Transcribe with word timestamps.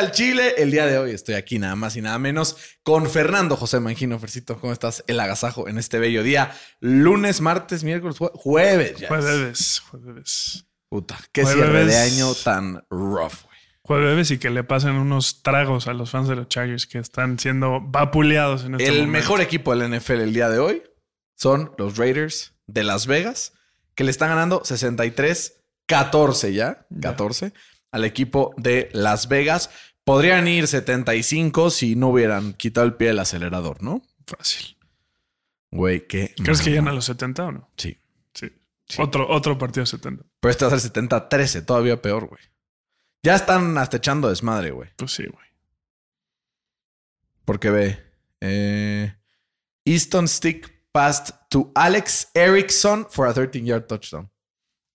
Al 0.00 0.12
Chile. 0.12 0.54
El 0.56 0.70
día 0.70 0.86
de 0.86 0.96
hoy 0.98 1.10
estoy 1.10 1.34
aquí 1.34 1.58
nada 1.58 1.76
más 1.76 1.94
y 1.94 2.00
nada 2.00 2.18
menos 2.18 2.56
con 2.82 3.08
Fernando 3.08 3.54
José 3.56 3.80
Mangino. 3.80 4.18
Fercito, 4.18 4.58
¿cómo 4.58 4.72
estás? 4.72 5.04
El 5.06 5.20
agasajo 5.20 5.68
en 5.68 5.76
este 5.76 5.98
bello 5.98 6.22
día. 6.22 6.52
Lunes, 6.80 7.42
martes, 7.42 7.84
miércoles, 7.84 8.16
jue- 8.18 8.32
jueves. 8.34 8.96
Ya. 8.98 9.08
Jueves, 9.08 9.80
jueves. 9.90 10.64
Puta, 10.88 11.18
qué 11.32 11.42
Jueves. 11.42 11.62
cierre 11.62 11.84
de 11.84 11.96
año 11.98 12.32
tan 12.34 12.82
rough, 12.88 13.42
güey. 13.44 13.50
Jueves 13.82 14.30
y 14.30 14.38
que 14.38 14.48
le 14.50 14.64
pasen 14.64 14.92
unos 14.92 15.42
tragos 15.42 15.86
a 15.86 15.92
los 15.92 16.10
fans 16.10 16.28
de 16.28 16.36
los 16.36 16.48
Chargers 16.48 16.86
que 16.86 16.98
están 16.98 17.38
siendo 17.38 17.80
vapuleados 17.82 18.64
en 18.64 18.74
este 18.76 18.86
El 18.86 18.92
momento. 19.00 19.12
mejor 19.12 19.40
equipo 19.42 19.76
del 19.76 19.90
NFL 19.98 20.20
el 20.22 20.32
día 20.32 20.48
de 20.48 20.58
hoy 20.60 20.82
son 21.36 21.72
los 21.76 21.98
Raiders 21.98 22.54
de 22.66 22.84
Las 22.84 23.06
Vegas, 23.06 23.52
que 23.94 24.04
le 24.04 24.10
están 24.10 24.30
ganando 24.30 24.62
63-14 24.62 26.52
ya, 26.52 26.86
Ya. 26.88 27.00
14, 27.10 27.52
al 27.92 28.04
equipo 28.04 28.54
de 28.56 28.88
Las 28.92 29.28
Vegas. 29.28 29.70
Podrían 30.10 30.48
ir 30.48 30.66
75 30.66 31.70
si 31.70 31.94
no 31.94 32.08
hubieran 32.08 32.54
quitado 32.54 32.84
el 32.84 32.94
pie 32.94 33.06
del 33.08 33.20
acelerador, 33.20 33.80
¿no? 33.80 34.02
Fácil. 34.26 34.76
Güey, 35.70 36.08
qué. 36.08 36.34
¿Crees 36.42 36.62
que 36.62 36.70
llegan 36.70 36.88
a 36.88 36.92
los 36.92 37.04
70 37.04 37.46
o 37.46 37.52
no? 37.52 37.70
Sí. 37.76 37.96
Sí. 38.34 38.50
Otro, 38.98 39.30
otro 39.30 39.56
partido 39.56 39.86
70. 39.86 40.24
Pero 40.40 40.50
este 40.50 40.64
va 40.64 40.72
a 40.72 40.80
ser 40.80 40.92
70-13, 40.92 41.64
todavía 41.64 42.02
peor, 42.02 42.26
güey. 42.26 42.42
Ya 43.22 43.36
están 43.36 43.78
hasta 43.78 43.98
echando 43.98 44.28
desmadre, 44.28 44.72
güey. 44.72 44.90
Pues 44.96 45.12
sí, 45.12 45.26
güey. 45.26 45.46
Porque 47.44 47.70
ve. 47.70 48.04
Eh, 48.40 49.14
Easton 49.84 50.26
Stick 50.26 50.90
passed 50.90 51.36
to 51.50 51.70
Alex 51.76 52.32
Erickson 52.34 53.06
for 53.08 53.28
a 53.28 53.32
13-yard 53.32 53.86
touchdown. 53.86 54.28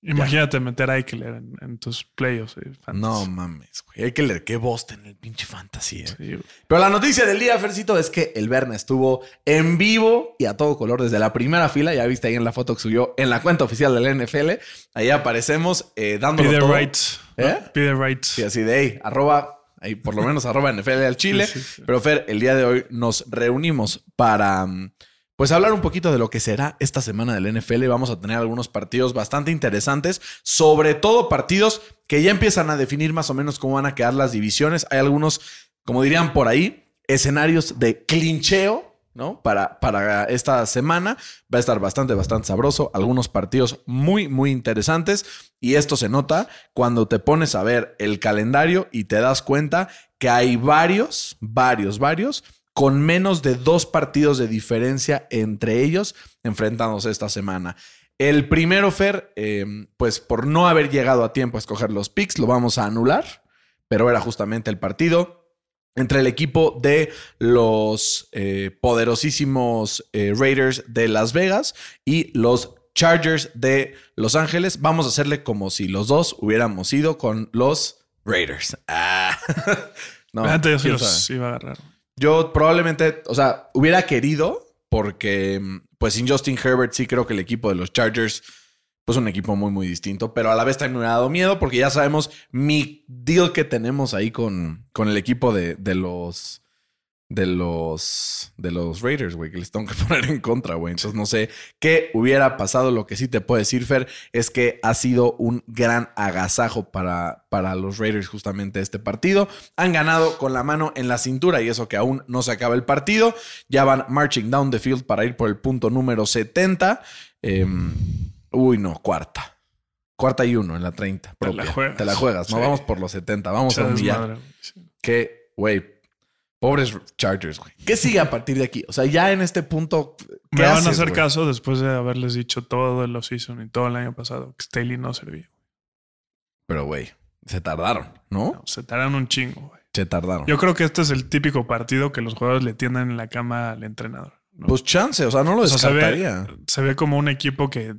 Imagínate 0.08 0.59
meter 0.59 0.89
a 0.92 0.98
Eckler 0.98 1.36
en, 1.36 1.53
en 1.61 1.78
tus 1.78 2.03
playoffs. 2.03 2.58
eh. 2.58 2.72
No 2.94 3.25
mames, 3.25 3.84
güey. 3.95 4.14
Qué 4.14 4.56
Boston, 4.58 5.06
el 5.06 5.16
pinche 5.16 5.45
fantasy. 5.45 6.02
eh. 6.02 6.08
Sí. 6.08 6.39
Pero 6.67 6.80
la 6.81 6.89
noticia 6.89 7.25
del 7.25 7.39
día, 7.39 7.58
Fercito, 7.59 7.97
es 7.97 8.09
que 8.09 8.31
el 8.36 8.47
Berna 8.50 8.75
estuvo 8.75 9.23
en 9.45 9.78
vivo 9.78 10.36
y 10.39 10.45
a 10.45 10.56
todo 10.58 10.78
color 10.78 11.02
desde 11.02 11.17
la 11.20 11.34
primera 11.34 11.70
fila. 11.70 11.94
Ya 11.94 12.06
viste 12.06 12.28
ahí 12.28 12.36
en 12.36 12.44
la 12.44 12.52
foto 12.52 12.75
que 12.75 12.81
subió 12.81 13.14
en 13.17 13.30
la 13.30 13.42
cuenta 13.42 13.64
oficial 13.64 13.95
del 13.95 14.17
NFL. 14.23 14.52
Ahí 14.94 15.09
aparecemos 15.09 15.92
eh, 15.95 16.17
dándolo 16.22 16.50
Pide 16.50 16.59
todo. 16.59 16.73
rights. 16.75 17.19
¿Eh? 17.38 17.58
Pide 17.73 17.94
rights. 17.95 18.28
Sí, 18.30 18.44
así 18.44 18.62
de 18.62 18.73
ahí, 18.73 19.00
arroba, 19.03 19.59
ahí 19.81 19.95
por 19.95 20.16
lo 20.16 20.23
menos 20.23 20.45
arroba 20.45 20.72
NFL 20.72 21.03
al 21.03 21.17
Chile. 21.17 21.47
Sí, 21.52 21.59
sí, 21.59 21.66
sí. 21.78 21.84
Pero 21.86 22.00
Fer, 22.00 22.25
el 22.28 22.40
día 22.40 22.56
de 22.56 22.64
hoy 22.66 22.86
nos 22.90 23.25
reunimos 23.30 24.06
para 24.16 24.66
mm, 24.66 24.92
pues 25.36 25.52
hablar 25.52 25.73
un 25.73 25.81
poquito 25.81 26.11
de 26.11 26.17
lo 26.17 26.30
que 26.30 26.39
será 26.39 26.78
esta 26.80 27.02
semana 27.02 27.33
del 27.33 27.53
NFL. 27.53 27.88
Vamos 27.88 28.09
a 28.09 28.19
tener 28.19 28.38
algunos 28.38 28.67
partidos 28.67 29.14
bastante 29.14 29.52
interesantes, 29.52 30.22
sobre 30.44 30.94
todo 30.94 31.28
partidos 31.28 31.81
que 32.08 32.22
ya 32.22 32.31
empiezan 32.31 32.69
a 32.69 32.78
definir 32.78 33.11
más 33.11 33.30
o 33.30 33.33
menos 33.33 33.59
cómo 33.59 33.75
van 33.75 33.86
a 33.86 33.95
quedar 33.95 34.13
las 34.13 34.31
divisiones. 34.31 34.86
Hay 34.91 35.00
algunos, 35.00 35.41
como 35.86 36.02
dirían 36.03 36.31
por 36.33 36.47
ahí, 36.47 36.89
escenarios 37.08 37.80
de 37.80 38.06
clincheo. 38.06 38.94
¿no? 39.13 39.41
Para, 39.41 39.80
para 39.80 40.25
esta 40.25 40.66
semana 40.66 41.16
va 41.53 41.58
a 41.58 41.59
estar 41.59 41.80
bastante, 41.80 42.13
bastante 42.13 42.47
sabroso. 42.47 42.91
Algunos 42.94 43.30
partidos 43.30 43.80
muy, 43.86 44.28
muy 44.28 44.52
interesantes. 44.52 45.25
Y 45.61 45.75
esto 45.75 45.95
se 45.95 46.09
nota 46.09 46.50
cuando 46.73 47.08
te 47.08 47.19
pones 47.19 47.56
a 47.56 47.63
ver 47.63 47.95
el 47.97 48.19
calendario 48.19 48.89
y 48.91 49.06
te 49.06 49.22
das 49.22 49.41
cuenta 49.41 49.88
que 50.18 50.29
hay 50.29 50.57
varios, 50.57 51.38
varios, 51.40 51.97
varios 51.97 52.44
con 52.75 53.02
menos 53.02 53.41
de 53.41 53.56
dos 53.56 53.86
partidos 53.86 54.38
de 54.38 54.50
diferencia 54.50 55.28
entre 55.31 55.81
ellos 55.81 56.13
enfrentándose 56.44 57.09
esta 57.09 57.30
semana. 57.30 57.78
El 58.18 58.50
primero, 58.50 58.91
Fer, 58.91 59.31
eh, 59.38 59.66
pues 59.96 60.19
por 60.19 60.46
no 60.46 60.68
haber 60.68 60.90
llegado 60.90 61.24
a 61.24 61.31
tiempo 61.31 61.58
a 61.58 61.59
escoger 61.59 61.90
los 61.90 62.09
picks, 62.09 62.38
lo 62.38 62.47
vamos 62.47 62.78
a 62.78 62.86
anular, 62.86 63.44
pero 63.88 64.09
era 64.09 64.19
justamente 64.19 64.69
el 64.69 64.78
partido 64.78 65.53
entre 65.96 66.19
el 66.19 66.28
equipo 66.28 66.78
de 66.81 67.13
los 67.40 68.28
eh, 68.34 68.78
poderosísimos 68.81 70.09
eh, 70.12 70.34
Raiders 70.36 70.84
de 70.88 71.07
Las 71.07 71.31
Vegas 71.31 71.75
y 72.03 72.38
los 72.38 72.75
Chargers 72.94 73.52
de 73.53 73.96
Los 74.18 74.36
Ángeles. 74.36 74.81
Vamos 74.81 75.06
a 75.06 75.09
hacerle 75.09 75.44
como 75.44 75.69
si 75.69 75.88
los 75.88 76.07
dos 76.07 76.36
hubiéramos 76.40 76.92
ido 76.92 77.18
con 77.18 77.50
los 77.53 78.06
Raiders. 78.25 78.78
Ah. 78.90 79.40
no, 80.34 80.44
Antes 80.44 80.74
yo 80.74 80.80
sí 80.80 80.90
los 80.90 81.02
sabe. 81.02 81.38
iba 81.38 81.46
a 81.46 81.50
agarrar. 81.52 81.94
Yo 82.18 82.53
probablemente, 82.53 83.24
o 83.28 83.36
sea, 83.36 83.70
hubiera 83.74 84.03
querido, 84.03 84.66
porque 84.90 85.62
pues 85.98 86.14
sin 86.14 86.28
Justin 86.28 86.58
Herbert 86.62 86.94
sí 86.94 87.08
creo 87.08 87.28
que 87.28 87.34
el 87.34 87.40
equipo 87.40 87.70
de 87.70 87.76
los 87.76 87.92
Chargers, 87.92 88.44
pues 89.03 89.18
un 89.18 89.28
equipo 89.28 89.56
muy, 89.56 89.72
muy 89.72 89.88
distinto, 89.88 90.34
pero 90.34 90.52
a 90.52 90.56
la 90.56 90.64
vez 90.64 90.78
también 90.78 91.02
me 91.02 91.06
ha 91.06 91.12
dado 91.12 91.30
miedo 91.30 91.59
porque 91.59 91.78
ya 91.78 91.90
sabemos 91.90 92.31
mi 92.52 93.04
deal 93.08 93.52
que 93.52 93.64
tenemos 93.64 94.14
ahí 94.14 94.31
con, 94.31 94.88
con 94.94 95.09
el 95.09 95.18
equipo 95.18 95.54
de, 95.54 95.75
de 95.75 95.96
los... 95.96 96.62
De 97.28 97.47
los, 97.47 98.53
de 98.56 98.69
los 98.69 99.02
Raiders, 99.02 99.36
güey, 99.36 99.50
que 99.50 99.58
les 99.58 99.72
tengo 99.72 99.88
que 99.88 99.96
poner 100.08 100.25
en 100.30 100.40
contra, 100.41 100.75
güey. 100.75 100.91
Entonces 100.91 101.18
no 101.18 101.25
sé 101.25 101.50
qué 101.80 102.12
hubiera 102.13 102.56
pasado. 102.56 102.91
Lo 102.91 103.08
que 103.08 103.16
sí 103.16 103.28
te 103.28 103.41
puedo 103.41 103.58
decir, 103.58 103.84
Fer, 103.86 104.08
es 104.31 104.52
que 104.52 104.80
ha 104.84 104.94
sido 104.94 105.34
un 105.40 105.63
gran 105.66 106.09
agasajo 106.16 106.91
para, 106.91 107.47
para 107.50 107.74
los 107.74 107.97
Raiders 107.97 108.28
justamente 108.28 108.80
este 108.80 109.00
partido. 109.00 109.47
Han 109.75 109.91
ganado 109.91 110.38
con 110.38 110.53
la 110.53 110.62
mano 110.63 110.94
en 110.96 111.08
la 111.08 111.18
cintura 111.18 111.63
y 111.63 111.68
eso 111.69 111.90
que 111.90 111.97
aún 111.97 112.24
no 112.28 112.44
se 112.44 112.52
acaba 112.52 112.75
el 112.75 112.84
partido. 112.84 113.34
Ya 113.69 113.84
van 113.86 114.06
marching 114.07 114.52
down 114.52 114.69
the 114.69 114.78
field 114.80 115.03
para 115.06 115.25
ir 115.25 115.36
por 115.36 115.50
el 115.50 115.57
punto 115.57 115.90
número 115.90 116.28
70. 116.28 117.02
Em, 117.42 117.92
uy, 118.52 118.78
no, 118.78 119.02
cuarta. 119.02 119.57
Cuarta 120.16 120.46
y 120.46 120.56
uno 120.56 120.75
en 120.75 120.84
la 120.84 120.92
30. 120.92 121.36
Te 121.40 121.52
la 121.53 121.66
juegas. 121.66 121.97
Te 121.97 122.06
la 122.06 122.13
juegas. 122.16 122.50
No 122.52 122.57
Sí. 122.57 122.62
vamos 122.62 122.81
por 122.81 123.00
los 123.00 123.12
70. 123.12 123.52
Vamos 123.52 123.78
a 123.80 123.84
humillar. 123.86 124.38
Sí. 124.62 124.92
Que, 125.02 125.52
güey, 125.57 125.94
pobres 126.60 126.98
Chargers, 127.18 127.60
güey. 127.60 127.72
¿Qué 127.86 127.96
sigue 127.98 128.20
a 128.20 128.30
partir 128.30 128.58
de 128.58 128.64
aquí? 128.66 128.84
O 128.88 128.94
sea, 128.94 129.06
ya 129.06 129.32
en 129.32 129.42
este 129.42 129.64
punto. 129.64 130.16
¿qué 130.18 130.36
Me 130.52 130.64
van 130.64 130.74
haces, 130.74 130.88
a 130.88 130.90
hacer 130.92 131.06
güey? 131.10 131.16
caso 131.16 131.46
después 131.48 131.80
de 131.80 131.90
haberles 131.90 132.34
dicho 132.34 132.64
todo 132.64 133.04
el 133.04 133.16
offseason 133.16 133.62
y 133.62 133.68
todo 133.70 133.88
el 133.88 133.96
año 133.96 134.14
pasado 134.14 134.56
que 134.58 134.64
Staley 134.64 134.98
no 134.98 135.14
servía. 135.14 135.50
Pero, 136.68 136.86
güey, 136.86 137.12
se 137.46 137.62
tardaron, 137.62 138.08
¿no? 138.30 138.54
No, 138.54 138.64
se 138.66 138.84
tardan 138.84 139.14
un 139.16 139.28
chingo, 139.28 139.62
güey. 139.70 139.82
Se 139.94 140.06
tardaron. 140.06 140.46
Yo 140.48 140.58
creo 140.58 140.74
que 140.74 140.84
este 140.84 141.02
es 141.04 141.10
el 141.12 141.30
típico 141.30 141.68
partido 141.68 142.12
que 142.12 142.22
los 142.22 142.34
jugadores 142.34 142.64
le 142.64 142.74
tiendan 142.74 143.12
en 143.12 143.18
la 143.18 143.28
cama 143.28 143.72
al 143.72 143.84
entrenador. 143.84 144.34
¿no? 144.52 144.68
Pues 144.68 144.84
chance, 144.84 145.26
o 145.26 145.32
sea, 145.32 145.44
no 145.44 145.56
lo 145.56 145.62
O 145.62 145.68
sea, 145.68 145.78
se 145.78 145.94
descartaría. 145.94 146.42
ve, 146.42 146.58
se 146.68 146.82
ve 146.82 146.96
como 146.96 147.18
un 147.18 147.28
equipo 147.30 147.70
que, 147.70 147.94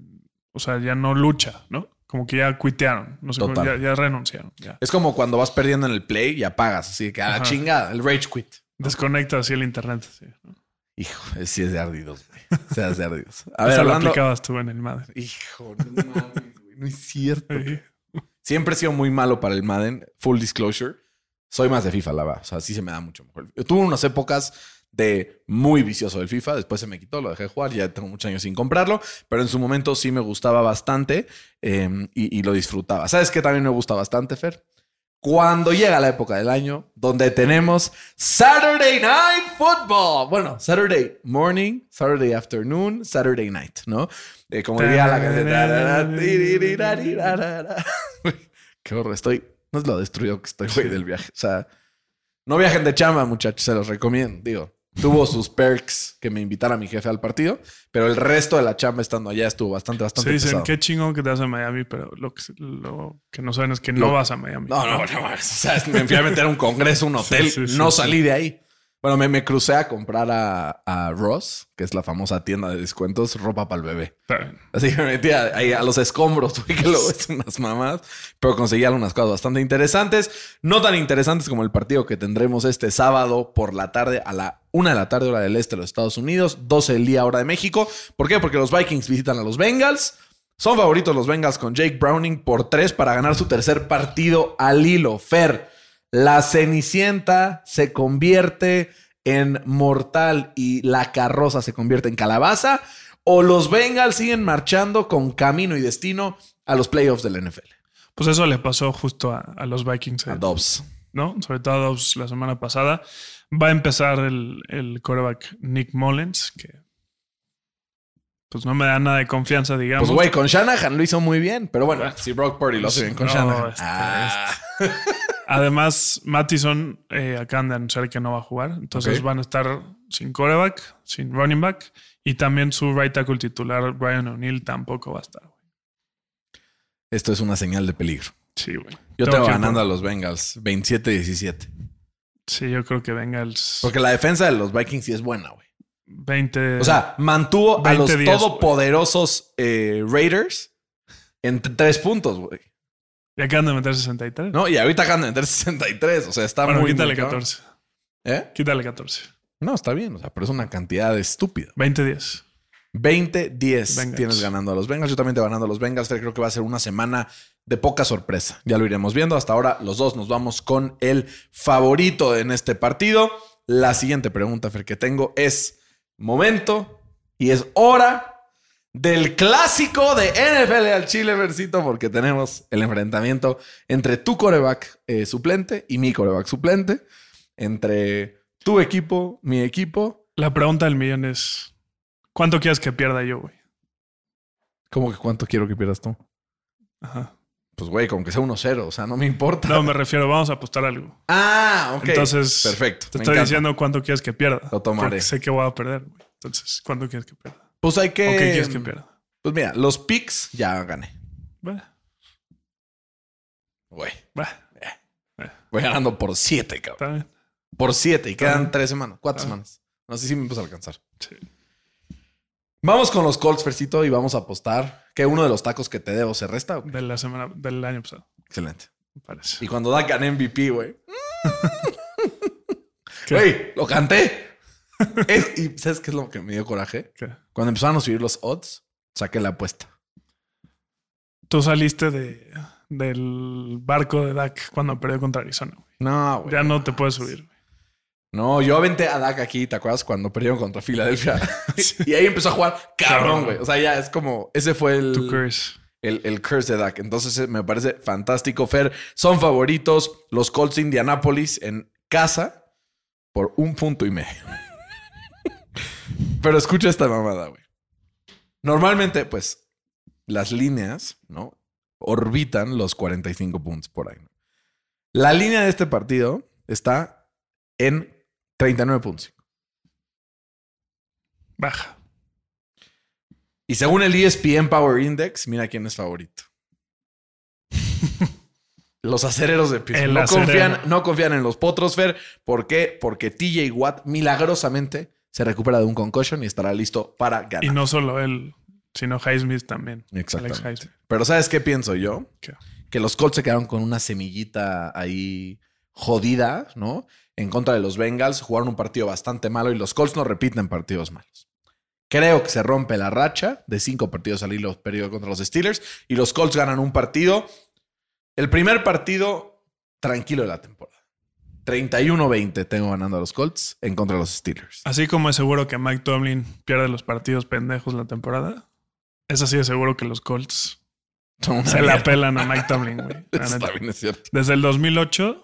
o 0.53 0.59
sea, 0.59 0.79
ya 0.79 0.95
no 0.95 1.15
lucha, 1.15 1.65
¿no? 1.71 1.89
Como 2.07 2.27
que 2.27 2.37
ya 2.37 2.57
cuitearon, 2.57 3.19
no 3.21 3.33
sé, 3.33 3.41
ya, 3.57 3.77
ya 3.77 3.95
renunciaron. 3.95 4.53
Ya. 4.59 4.79
Es 4.81 4.91
como 4.93 5.15
cuando 5.15 5.39
vas 5.39 5.51
perdiendo 5.51 5.87
en 5.87 5.93
el 5.93 6.05
play 6.05 6.35
y 6.39 6.45
apagas, 6.45 6.89
así 6.91 7.13
que 7.13 7.21
a 7.23 7.29
la 7.31 7.35
Ajá. 7.37 7.45
chingada, 7.45 7.91
el 7.93 8.03
rage 8.05 8.29
quit. 8.33 8.47
Desconecta 8.79 9.39
así 9.39 9.55
el 9.55 9.63
internet. 9.65 10.07
Sí, 10.19 10.27
¿no? 10.45 10.55
Hijo, 10.97 11.23
sí 11.45 11.63
es 11.63 11.73
de 11.73 11.79
ardidos, 11.79 12.25
güey. 12.29 12.41
Sí 12.73 12.81
es 12.81 12.97
de 12.97 13.05
ardidos. 13.05 13.45
A 13.59 13.65
ver, 13.65 13.73
Esa 13.75 13.83
lo 13.83 13.89
hablando. 13.91 14.09
aplicabas 14.09 14.41
tú 14.41 14.59
en 14.59 14.69
el 14.69 14.77
Madden. 14.77 15.07
Hijo, 15.15 15.75
no 15.79 16.03
güey, 16.03 16.53
no 16.77 16.87
es 16.87 16.95
cierto. 16.97 17.55
Sí. 17.63 17.81
Siempre 18.43 18.75
he 18.75 18.77
sido 18.79 18.93
muy 18.93 19.11
malo 19.11 19.41
para 19.41 19.55
el 19.55 19.63
Madden, 19.65 20.07
full 20.19 20.39
disclosure. 20.39 20.95
Soy 21.51 21.69
más 21.69 21.85
de 21.85 21.91
FIFA, 21.91 22.13
la 22.13 22.25
verdad. 22.25 22.43
O 22.43 22.47
sea, 22.47 22.61
sí 22.61 22.73
se 22.75 22.83
me 22.83 22.93
da 22.93 23.01
mucho 23.01 23.25
mejor. 23.25 23.51
Tuve 23.67 23.81
unas 23.81 24.05
épocas 24.05 24.53
de 24.97 25.43
muy 25.47 25.83
vicioso 25.83 26.19
del 26.19 26.29
FIFA. 26.29 26.57
Después 26.57 26.81
se 26.81 26.87
me 26.87 26.99
quitó, 26.99 27.21
lo 27.21 27.31
dejé 27.31 27.45
de 27.45 27.49
jugar. 27.49 27.73
Ya 27.73 27.93
tengo 27.93 28.09
muchos 28.09 28.29
años 28.29 28.43
sin 28.43 28.55
comprarlo. 28.55 29.01
Pero 29.29 29.43
en 29.43 29.49
su 29.49 29.59
momento 29.59 29.95
sí 29.95 30.11
me 30.11 30.21
gustaba 30.21 30.63
bastante 30.63 31.27
eh, 31.63 32.09
y, 32.15 32.39
y 32.39 32.43
lo 32.43 32.53
disfrutaba. 32.53 33.09
¿Sabes 33.09 33.31
qué 33.31 33.43
también 33.43 33.65
me 33.65 33.71
gusta 33.71 33.95
bastante, 33.95 34.37
Fer? 34.37 34.65
Cuando 35.21 35.73
llega 35.73 35.99
la 35.99 36.11
época 36.11 36.37
del 36.37 36.49
año 36.49 36.89
donde 36.95 37.31
tenemos 37.33 37.93
Saturday 38.17 39.01
Night 39.01 39.57
Football. 39.59 40.29
Bueno, 40.29 40.61
Saturday 40.61 41.19
morning, 41.25 41.81
Saturday 41.91 42.33
afternoon, 42.33 43.05
Saturday 43.05 43.51
night, 43.51 43.81
¿no? 43.87 44.09
Eh, 44.51 44.63
como 44.63 44.83
diría 44.83 45.09
la 45.09 45.21
canción. 45.21 46.17
Qué 48.85 48.95
horror, 48.95 49.15
estoy. 49.15 49.43
No 49.73 49.81
es 49.81 49.87
lo 49.87 49.99
destruido 49.99 50.41
que 50.41 50.47
estoy, 50.47 50.69
güey, 50.73 50.89
del 50.89 51.05
viaje. 51.05 51.29
O 51.29 51.37
sea, 51.37 51.67
no 52.47 52.57
viajen 52.57 52.85
de 52.85 52.95
chamba, 52.95 53.25
muchachos, 53.25 53.63
se 53.63 53.75
los 53.75 53.89
recomiendo. 53.89 54.41
Digo, 54.45 54.76
tuvo 55.01 55.27
sus 55.27 55.49
perks 55.49 56.17
que 56.21 56.31
me 56.31 56.41
invitara 56.41 56.77
mi 56.77 56.89
jefe 56.89 57.09
al 57.09 57.21
partido, 57.21 57.61
pero 57.91 58.07
el 58.07 58.17
resto 58.17 58.57
de 58.57 58.63
la 58.63 58.77
chamba 58.77 59.03
estando 59.03 59.31
allá 59.31 59.47
estuvo 59.47 59.71
bastante, 59.71 60.03
bastante 60.03 60.31
Se 60.31 60.35
dicen, 60.35 60.49
pesado. 60.51 60.65
qué 60.65 60.79
chingón 60.79 61.15
que 61.15 61.23
te 61.23 61.31
vas 61.31 61.41
a 61.41 61.47
Miami, 61.47 61.85
pero 61.85 62.11
lo 62.17 62.33
que, 62.35 62.43
lo 62.59 63.21
que 63.31 63.43
no 63.43 63.53
saben 63.53 63.73
es 63.73 63.81
que 63.81 63.93
no 63.93 64.13
vas 64.13 64.31
a 64.31 64.37
Miami. 64.37 64.67
No, 64.69 64.85
no, 64.87 64.99
no. 64.99 65.27
O 65.35 65.37
sea, 65.39 65.83
me 65.93 66.07
fui 66.07 66.17
a 66.17 66.23
meter 66.23 66.45
a 66.45 66.49
un 66.49 66.57
congreso, 66.57 67.07
un 67.07 67.17
hotel. 67.17 67.45
Sí, 67.45 67.51
sí, 67.51 67.69
sí, 67.69 67.79
no 67.79 67.91
sí. 67.91 67.99
salí 67.99 68.23
de 68.23 68.33
ahí. 68.33 68.61
Bueno, 69.03 69.17
me, 69.19 69.29
me 69.29 69.45
crucé 69.45 69.75
a 69.75 69.87
comprar 69.87 70.29
a, 70.33 70.83
a 70.85 71.13
Ross, 71.13 71.69
que 71.77 71.85
es 71.85 71.95
la 71.95 72.03
famosa 72.03 72.45
tienda 72.45 72.71
de 72.71 72.77
descuentos, 72.81 73.41
ropa 73.41 73.69
para 73.69 73.81
el 73.83 73.87
bebé. 73.87 74.19
Así 74.73 74.91
que 74.91 74.97
me 74.97 75.05
metí 75.05 75.31
a- 75.31 75.55
ahí 75.57 75.73
a 75.73 75.83
los 75.85 75.97
escombros, 75.99 76.55
güey, 76.67 76.77
que 76.77 76.89
luego 76.89 77.09
es 77.11 77.29
unas 77.29 77.61
mamás. 77.61 78.01
Pero 78.41 78.57
conseguí 78.57 78.85
algunas 78.85 79.15
cosas 79.15 79.31
bastante 79.33 79.61
interesantes. 79.61 80.31
No 80.63 80.83
tan 80.83 80.97
interesantes 80.97 81.49
como 81.49 81.63
el 81.63 81.71
partido 81.71 82.05
que 82.05 82.17
tendremos 82.17 82.65
este 82.65 82.91
sábado 82.91 83.53
por 83.55 83.75
la 83.75 83.93
tarde 83.93 84.23
a 84.27 84.33
la 84.33 84.63
una 84.73 84.91
de 84.91 84.97
la 84.97 85.09
tarde, 85.09 85.29
hora 85.29 85.41
del 85.41 85.57
este 85.57 85.77
de 85.77 85.81
los 85.83 85.87
Estados 85.91 86.19
Unidos, 86.19 86.59
12 86.69 86.95
del 86.95 87.07
día, 87.07 87.25
hora 87.25 87.39
de 87.39 87.45
México. 87.45 87.89
¿Por 88.17 88.27
qué? 88.29 88.41
Porque 88.41 88.59
los 88.59 88.71
Vikings 88.77 89.09
visitan 89.09 89.39
a 89.39 89.43
los 89.45 89.57
Bengals. 89.57 90.19
Son 90.59 90.77
favoritos 90.77 91.15
los 91.15 91.27
Bengals 91.27 91.59
con 91.59 91.75
Jake 91.75 91.99
Browning 91.99 92.43
por 92.43 92.71
tres 92.71 92.93
para 92.93 93.15
ganar 93.15 93.35
su 93.37 93.45
tercer 93.47 93.89
partido 93.89 94.57
al 94.59 94.85
hilo. 94.87 95.19
Fer, 95.19 95.71
la 96.17 96.41
Cenicienta 96.41 97.63
se 97.67 97.93
convierte 97.93 98.91
en 99.25 99.61
mortal 99.67 100.53
y 100.57 100.81
la 100.81 101.13
carroza 101.13 101.61
se 101.61 101.75
convierte 101.75 102.09
en 102.09 102.17
calabaza, 102.17 102.81
o 103.25 103.43
los 103.43 103.71
Bengals 103.71 104.15
siguen 104.17 104.43
marchando 104.43 105.09
con 105.09 105.33
camino 105.33 105.77
y 105.77 105.83
destino 105.83 106.39
a 106.65 106.75
los 106.75 106.89
playoffs 106.89 107.23
del 107.23 107.35
NFL. 107.45 107.69
Pues 108.15 108.29
eso 108.29 108.47
le 108.47 108.59
pasó 108.59 108.93
justo 108.95 109.33
a, 109.33 109.41
a 109.41 109.67
los 109.67 109.85
Vikings. 109.85 110.27
A 110.29 110.33
eh, 110.33 110.37
Dobbs. 110.39 110.85
¿no? 111.13 111.37
Sobre 111.41 111.61
todo 111.61 111.75
a 111.75 111.79
Dobbs 111.79 112.17
la 112.17 112.29
semana 112.29 112.59
pasada. 112.61 113.03
Va 113.53 113.69
a 113.69 113.71
empezar 113.73 114.19
el, 114.21 114.63
el 114.69 115.03
quarterback 115.03 115.57
Nick 115.61 115.91
Mullens, 115.93 116.51
que 116.57 116.71
pues 118.49 118.65
no 118.65 118.75
me 118.75 118.87
da 118.87 118.99
nada 118.99 119.19
de 119.19 119.27
confianza, 119.27 119.77
digamos. 119.77 120.09
Pues 120.09 120.15
güey, 120.15 120.31
con 120.31 120.47
Shanahan 120.47 120.97
lo 120.97 121.03
hizo 121.03 121.21
muy 121.21 121.41
bien, 121.41 121.69
pero 121.69 121.85
bueno, 121.85 122.11
si 122.17 122.33
Brock 122.33 122.59
Purdy 122.59 122.81
lo 122.81 122.89
hace 122.89 123.03
bien 123.03 123.15
con 123.15 123.27
No, 123.27 123.33
Shanahan. 123.35 123.69
este- 123.71 123.83
Ah. 123.85 124.51
Además, 125.47 126.21
Mattison 126.25 126.99
eh, 127.11 127.39
acaban 127.41 127.69
de 127.69 127.77
anunciar 127.77 128.09
que 128.11 128.21
no 128.21 128.33
va 128.33 128.39
a 128.39 128.43
jugar. 128.43 128.73
Entonces 128.79 129.23
van 129.23 129.39
a 129.39 129.43
estar 129.43 129.83
sin 130.11 130.33
quarterback, 130.33 130.83
sin 131.05 131.33
running 131.33 131.61
back. 131.61 131.93
Y 132.25 132.35
también 132.35 132.73
su 132.73 132.93
right 132.93 133.13
tackle 133.13 133.39
titular, 133.39 133.93
Brian 133.93 134.27
O'Neill, 134.27 134.65
tampoco 134.65 135.13
va 135.13 135.21
a 135.21 135.23
estar. 135.23 135.43
güey. 135.43 135.55
Esto 137.11 137.33
es 137.33 137.41
una 137.41 137.55
señal 137.57 137.87
de 137.87 137.93
peligro. 137.93 138.31
Sí, 138.57 138.75
güey. 138.75 138.97
Yo 139.19 139.27
Tengo 139.27 139.47
ganando 139.47 139.79
por- 139.81 139.83
a 139.83 139.85
los 139.85 140.03
Bengals 140.03 140.59
27-17. 140.63 141.69
Sí, 142.49 142.71
yo 142.71 142.85
creo 142.85 143.03
que 143.03 143.13
Bengals 143.13 143.81
Porque 143.83 143.99
la 144.01 144.11
defensa 144.11 144.47
de 144.47 144.53
los 144.53 144.73
Vikings 144.73 145.05
sí 145.05 145.13
es 145.13 145.21
buena, 145.23 145.51
güey. 145.51 145.67
20. 146.07 146.81
O 146.81 146.85
sea, 146.85 147.15
mantuvo 147.19 147.85
a 147.85 147.93
los 147.95 148.09
20 148.09 148.25
días, 148.25 148.39
todopoderosos 148.39 149.53
eh, 149.57 150.05
Raiders 150.09 150.73
en 151.43 151.61
tres 151.61 151.99
puntos, 151.99 152.39
güey. 152.39 152.61
Ya 153.37 153.45
acaban 153.45 153.67
de 153.67 153.75
meter 153.75 153.95
63. 153.95 154.53
¿No? 154.53 154.67
Y 154.69 154.79
ahorita 154.79 155.03
acaban 155.03 155.23
de 155.23 155.27
meter 155.29 155.47
63. 155.47 156.29
O 156.29 156.33
sea, 156.33 156.45
está 156.45 156.65
bueno, 156.65 156.81
muy. 156.81 156.93
quítale 156.93 157.15
muy 157.15 157.17
cabrón. 157.17 157.41
14. 157.41 157.63
¿Eh? 158.25 158.51
Quítale 158.55 158.83
14. 158.83 159.23
No, 159.61 159.75
está 159.75 159.93
bien. 159.93 160.17
O 160.17 160.19
sea, 160.19 160.33
pero 160.33 160.45
es 160.45 160.51
una 160.51 160.69
cantidad 160.69 161.17
estúpida. 161.19 161.73
20 161.77 162.05
días. 162.05 162.45
20-10 162.93 163.61
Bengals. 163.97 164.17
tienes 164.17 164.41
ganando 164.41 164.73
a 164.73 164.75
los 164.75 164.89
Bengals. 164.89 165.11
Yo 165.11 165.17
también 165.17 165.35
te 165.35 165.41
ganando 165.41 165.67
a 165.67 165.69
los 165.69 165.79
Bengals. 165.79 166.09
Creo 166.09 166.33
que 166.33 166.41
va 166.41 166.47
a 166.47 166.51
ser 166.51 166.63
una 166.63 166.79
semana 166.79 167.29
de 167.65 167.77
poca 167.77 168.05
sorpresa. 168.05 168.61
Ya 168.65 168.79
lo 168.79 168.87
iremos 168.87 169.13
viendo. 169.13 169.37
Hasta 169.37 169.53
ahora 169.53 169.79
los 169.83 169.99
dos 169.99 170.17
nos 170.17 170.29
vamos 170.29 170.63
con 170.63 170.97
el 171.01 171.27
favorito 171.53 172.37
en 172.37 172.51
este 172.51 172.75
partido. 172.75 173.31
La 173.67 173.95
siguiente 173.95 174.31
pregunta, 174.31 174.71
Fer, 174.71 174.85
que 174.85 174.97
tengo 174.97 175.33
es 175.37 175.81
momento 176.17 177.01
y 177.39 177.51
es 177.51 177.67
hora 177.75 178.36
del 178.97 179.37
clásico 179.37 180.15
de 180.15 180.31
NFL 180.31 180.87
al 180.87 181.05
Chile, 181.05 181.35
Versito, 181.35 181.85
porque 181.85 182.09
tenemos 182.09 182.65
el 182.71 182.83
enfrentamiento 182.83 183.59
entre 183.89 184.17
tu 184.17 184.39
coreback 184.39 185.01
eh, 185.07 185.27
suplente 185.27 185.85
y 185.89 185.99
mi 185.99 186.15
coreback 186.15 186.47
suplente. 186.47 187.07
Entre 187.59 188.41
tu 188.59 188.81
equipo, 188.81 189.39
mi 189.43 189.61
equipo. 189.61 190.27
La 190.35 190.53
pregunta 190.53 190.87
del 190.87 190.97
millón 190.97 191.27
es: 191.27 191.75
¿cuánto 192.33 192.59
quieres 192.59 192.81
que 192.81 192.93
pierda 192.93 193.23
yo, 193.23 193.41
güey? 193.41 193.55
¿Cómo 194.91 195.11
que 195.11 195.19
cuánto 195.19 195.47
quiero 195.47 195.69
que 195.69 195.77
pierdas 195.77 196.01
tú? 196.01 196.17
Ajá. 197.03 197.35
Pues, 197.75 197.91
güey, 197.91 198.09
como 198.09 198.25
que 198.25 198.33
sea 198.33 198.41
1-0, 198.41 198.87
o 198.87 198.91
sea, 198.91 199.07
no 199.07 199.19
me 199.19 199.27
importa. 199.27 199.69
No, 199.69 199.83
me 199.83 199.93
refiero, 199.93 200.27
vamos 200.27 200.49
a 200.49 200.55
apostar 200.55 200.87
algo. 200.87 201.15
Ah, 201.29 201.93
ok. 201.99 202.09
Entonces, 202.09 202.63
perfecto. 202.63 203.09
Te 203.11 203.19
estoy 203.19 203.35
encanta. 203.35 203.41
diciendo 203.43 203.77
cuánto 203.77 204.03
quieres 204.03 204.23
que 204.23 204.33
pierda. 204.33 204.67
Lo 204.73 204.81
tomaré. 204.81 205.11
Porque 205.11 205.21
sé 205.21 205.39
que 205.39 205.51
voy 205.51 205.67
a 205.67 205.75
perder, 205.75 206.05
güey. 206.05 206.23
Entonces, 206.37 206.81
¿cuánto 206.83 207.07
quieres 207.07 207.27
que 207.27 207.35
pierda? 207.35 207.66
Pues 207.87 207.99
hay 207.99 208.11
que. 208.11 208.27
¿O 208.27 208.33
qué 208.33 208.51
quieres 208.51 208.69
que 208.69 208.81
pierda? 208.81 209.07
Pues 209.43 209.55
mira, 209.55 209.73
los 209.73 209.97
picks 209.97 210.51
ya 210.51 210.83
gané. 210.83 211.17
Bueno, 211.61 211.81
Güey. 213.91 214.11
bueno, 214.35 214.51
Voy 215.71 215.83
ganando 215.83 216.19
por 216.19 216.35
7, 216.35 216.81
cabrón. 216.83 217.31
Por 217.77 217.95
7 217.95 218.29
y 218.29 218.35
quedan. 218.35 218.73
3 218.73 218.91
semanas, 218.91 219.19
4 219.21 219.37
Está 219.39 219.47
semanas. 219.49 219.83
No 220.09 220.17
sé 220.17 220.27
si 220.27 220.35
me 220.35 220.49
vas 220.49 220.59
a 220.59 220.63
alcanzar. 220.63 220.97
Sí. 221.21 221.37
Vamos 222.83 223.13
con 223.13 223.23
los 223.23 223.39
Colts, 223.39 223.63
Fercito, 223.63 224.05
y 224.05 224.11
vamos 224.11 224.35
a 224.35 224.39
apostar 224.39 225.05
que 225.15 225.25
uno 225.25 225.45
de 225.45 225.49
los 225.49 225.63
tacos 225.63 225.89
que 225.89 226.01
te 226.01 226.11
debo 226.11 226.35
se 226.35 226.49
resta. 226.49 226.81
De 226.81 227.03
la 227.03 227.17
semana, 227.17 227.53
del 227.55 227.85
año 227.85 228.03
pasado, 228.03 228.27
Excelente. 228.47 228.87
me 229.15 229.21
parece. 229.21 229.65
Y 229.65 229.69
cuando 229.69 229.93
da 229.93 230.03
gané 230.03 230.33
MVP, 230.33 230.71
güey. 230.71 230.97
Güey, 233.31 233.73
lo 233.77 233.87
canté. 233.87 234.46
Es- 235.29 235.59
y 235.59 235.77
¿sabes 235.79 236.01
qué 236.01 236.11
es 236.11 236.15
lo 236.15 236.31
que 236.31 236.41
me 236.41 236.53
dio 236.53 236.65
coraje? 236.65 237.13
¿Qué? 237.17 237.29
Cuando 237.53 237.71
empezaron 237.71 237.97
a 237.97 238.01
subir 238.01 238.21
los 238.21 238.39
odds, 238.43 238.85
saqué 239.15 239.41
la 239.41 239.51
apuesta. 239.51 239.89
Tú 241.49 241.63
saliste 241.63 242.11
de, 242.11 242.51
del 242.89 243.79
barco 243.81 244.27
de 244.27 244.33
Dak 244.35 244.71
cuando 244.73 244.99
perdió 244.99 245.21
contra 245.21 245.43
Arizona, 245.43 245.73
güey. 245.77 245.87
No, 246.01 246.43
güey. 246.43 246.53
Ya 246.55 246.63
no 246.63 246.83
te 246.83 246.93
puedes 246.93 247.15
subir, 247.15 247.45
güey. 247.45 247.57
No, 248.33 248.61
yo 248.61 248.77
aventé 248.77 249.09
a 249.09 249.19
Dak 249.19 249.39
aquí, 249.39 249.67
¿te 249.67 249.77
acuerdas? 249.77 250.05
Cuando 250.05 250.33
perdieron 250.33 250.59
contra 250.59 250.83
Filadelfia. 250.83 251.41
y 252.07 252.15
ahí 252.15 252.27
empezó 252.27 252.49
a 252.51 252.53
jugar 252.53 252.95
cabrón, 252.99 253.45
güey. 253.45 253.59
O 253.59 253.65
sea, 253.65 253.79
ya 253.79 253.99
es 253.99 254.11
como, 254.11 254.51
ese 254.55 254.75
fue 254.75 254.99
Tu 255.13 255.23
el, 255.25 255.31
curse. 255.31 255.73
el, 256.03 256.21
el 256.25 256.43
curse 256.43 256.73
de 256.73 256.79
Dak. 256.81 256.99
Entonces 256.99 257.39
eh, 257.39 257.47
me 257.47 257.63
parece 257.63 257.95
fantástico. 257.95 258.67
Fer, 258.67 258.93
son 259.15 259.41
favoritos 259.41 260.11
los 260.31 260.51
Colts 260.51 260.77
de 260.77 260.83
Indianapolis 260.83 261.63
en 261.63 261.91
casa 262.09 262.65
por 263.33 263.55
un 263.57 263.75
punto 263.77 264.05
y 264.05 264.11
medio. 264.11 264.43
Pero 266.47 266.59
escucha 266.59 266.89
esta 266.89 267.09
mamada, 267.09 267.49
güey. 267.49 267.61
Normalmente, 268.63 269.25
pues, 269.25 269.69
las 270.27 270.53
líneas, 270.53 271.19
¿no? 271.27 271.59
Orbitan 271.99 272.79
los 272.79 272.95
45 272.95 273.61
puntos 273.65 273.89
por 273.89 274.09
ahí. 274.09 274.19
¿no? 274.21 274.31
La 275.13 275.33
línea 275.33 275.63
de 275.63 275.71
este 275.71 275.87
partido 275.87 276.49
está 276.69 277.29
en 277.79 278.17
39 278.59 279.01
puntos. 279.01 279.35
Baja. 281.57 281.99
Y 283.67 283.75
según 283.75 284.05
el 284.05 284.15
ESPN 284.15 284.69
Power 284.69 285.03
Index, 285.03 285.49
mira 285.49 285.67
quién 285.67 285.85
es 285.85 285.97
favorito. 285.97 286.45
los 289.03 289.25
acereros 289.25 289.73
de 289.73 289.81
Pittsburgh. 289.81 290.29
Confían, 290.29 290.81
no 290.87 291.03
confían 291.03 291.33
en 291.33 291.43
los 291.43 291.57
potros, 291.57 291.97
Fer. 291.97 292.17
¿Por 292.45 292.69
qué? 292.69 292.97
Porque 293.01 293.33
TJ 293.33 293.73
Watt 293.73 294.05
milagrosamente 294.05 295.16
se 295.37 295.45
recupera 295.45 295.79
de 295.79 295.85
un 295.85 295.95
concussion 295.95 296.43
y 296.43 296.47
estará 296.47 296.73
listo 296.73 297.15
para 297.19 297.43
ganar. 297.43 297.65
Y 297.65 297.69
no 297.69 297.87
solo 297.87 298.21
él, 298.21 298.55
sino 298.95 299.19
Highsmith 299.19 299.67
también. 299.67 300.07
Alex 300.11 300.35
Exactamente. 300.35 300.89
Pero 301.07 301.27
¿sabes 301.27 301.51
qué 301.51 301.61
pienso 301.61 301.95
yo? 301.95 302.31
¿Qué? 302.41 302.55
Que 302.89 303.01
los 303.01 303.17
Colts 303.17 303.37
se 303.37 303.43
quedaron 303.43 303.67
con 303.67 303.83
una 303.83 303.99
semillita 303.99 304.99
ahí 304.99 305.61
jodida, 305.91 306.69
¿no? 306.75 307.07
En 307.37 307.51
contra 307.51 307.75
de 307.75 307.81
los 307.81 307.99
Bengals. 307.99 308.41
Jugaron 308.41 308.69
un 308.69 308.77
partido 308.77 309.09
bastante 309.09 309.51
malo 309.51 309.71
y 309.71 309.77
los 309.77 309.93
Colts 309.93 310.17
no 310.17 310.25
repiten 310.25 310.69
partidos 310.69 311.13
malos. 311.13 311.51
Creo 312.09 312.43
que 312.43 312.49
se 312.49 312.63
rompe 312.63 312.97
la 312.97 313.11
racha 313.11 313.63
de 313.67 313.79
cinco 313.79 314.11
partidos 314.11 314.43
al 314.43 314.55
hilo 314.55 314.81
perdido 314.81 315.11
contra 315.11 315.29
los 315.29 315.41
Steelers 315.41 315.83
y 316.09 316.17
los 316.17 316.33
Colts 316.33 316.57
ganan 316.57 316.79
un 316.79 316.93
partido. 316.93 317.47
El 318.37 318.49
primer 318.49 318.83
partido 318.83 319.63
tranquilo 320.01 320.45
de 320.45 320.49
la 320.49 320.63
temporada. 320.63 320.96
31-20 321.67 322.67
tengo 322.69 322.91
ganando 322.91 323.17
a 323.17 323.21
los 323.21 323.33
Colts 323.33 323.77
en 323.83 323.95
contra 323.95 324.15
de 324.17 324.21
los 324.21 324.31
Steelers. 324.31 324.81
Así 324.85 325.07
como 325.07 325.29
es 325.29 325.37
seguro 325.37 325.67
que 325.67 325.77
Mike 325.79 326.03
Tomlin 326.05 326.45
pierde 326.65 326.89
los 326.89 327.03
partidos 327.03 327.45
pendejos 327.45 327.93
la 327.95 328.07
temporada, 328.07 328.71
es 329.29 329.43
así 329.43 329.57
de 329.57 329.65
seguro 329.65 329.97
que 329.97 330.05
los 330.07 330.21
Colts 330.21 330.81
Son 331.43 331.67
se 331.67 331.83
la 331.83 332.03
pelan 332.03 332.39
a 332.39 332.45
Mike 332.47 332.65
Tomlin, 332.69 332.97
güey. 332.99 333.27
Está 333.33 333.71
bien, 333.73 333.91
es 333.91 333.97
cierto. 333.99 334.23
Desde 334.33 334.55
el 334.55 334.63
2008, 334.63 335.43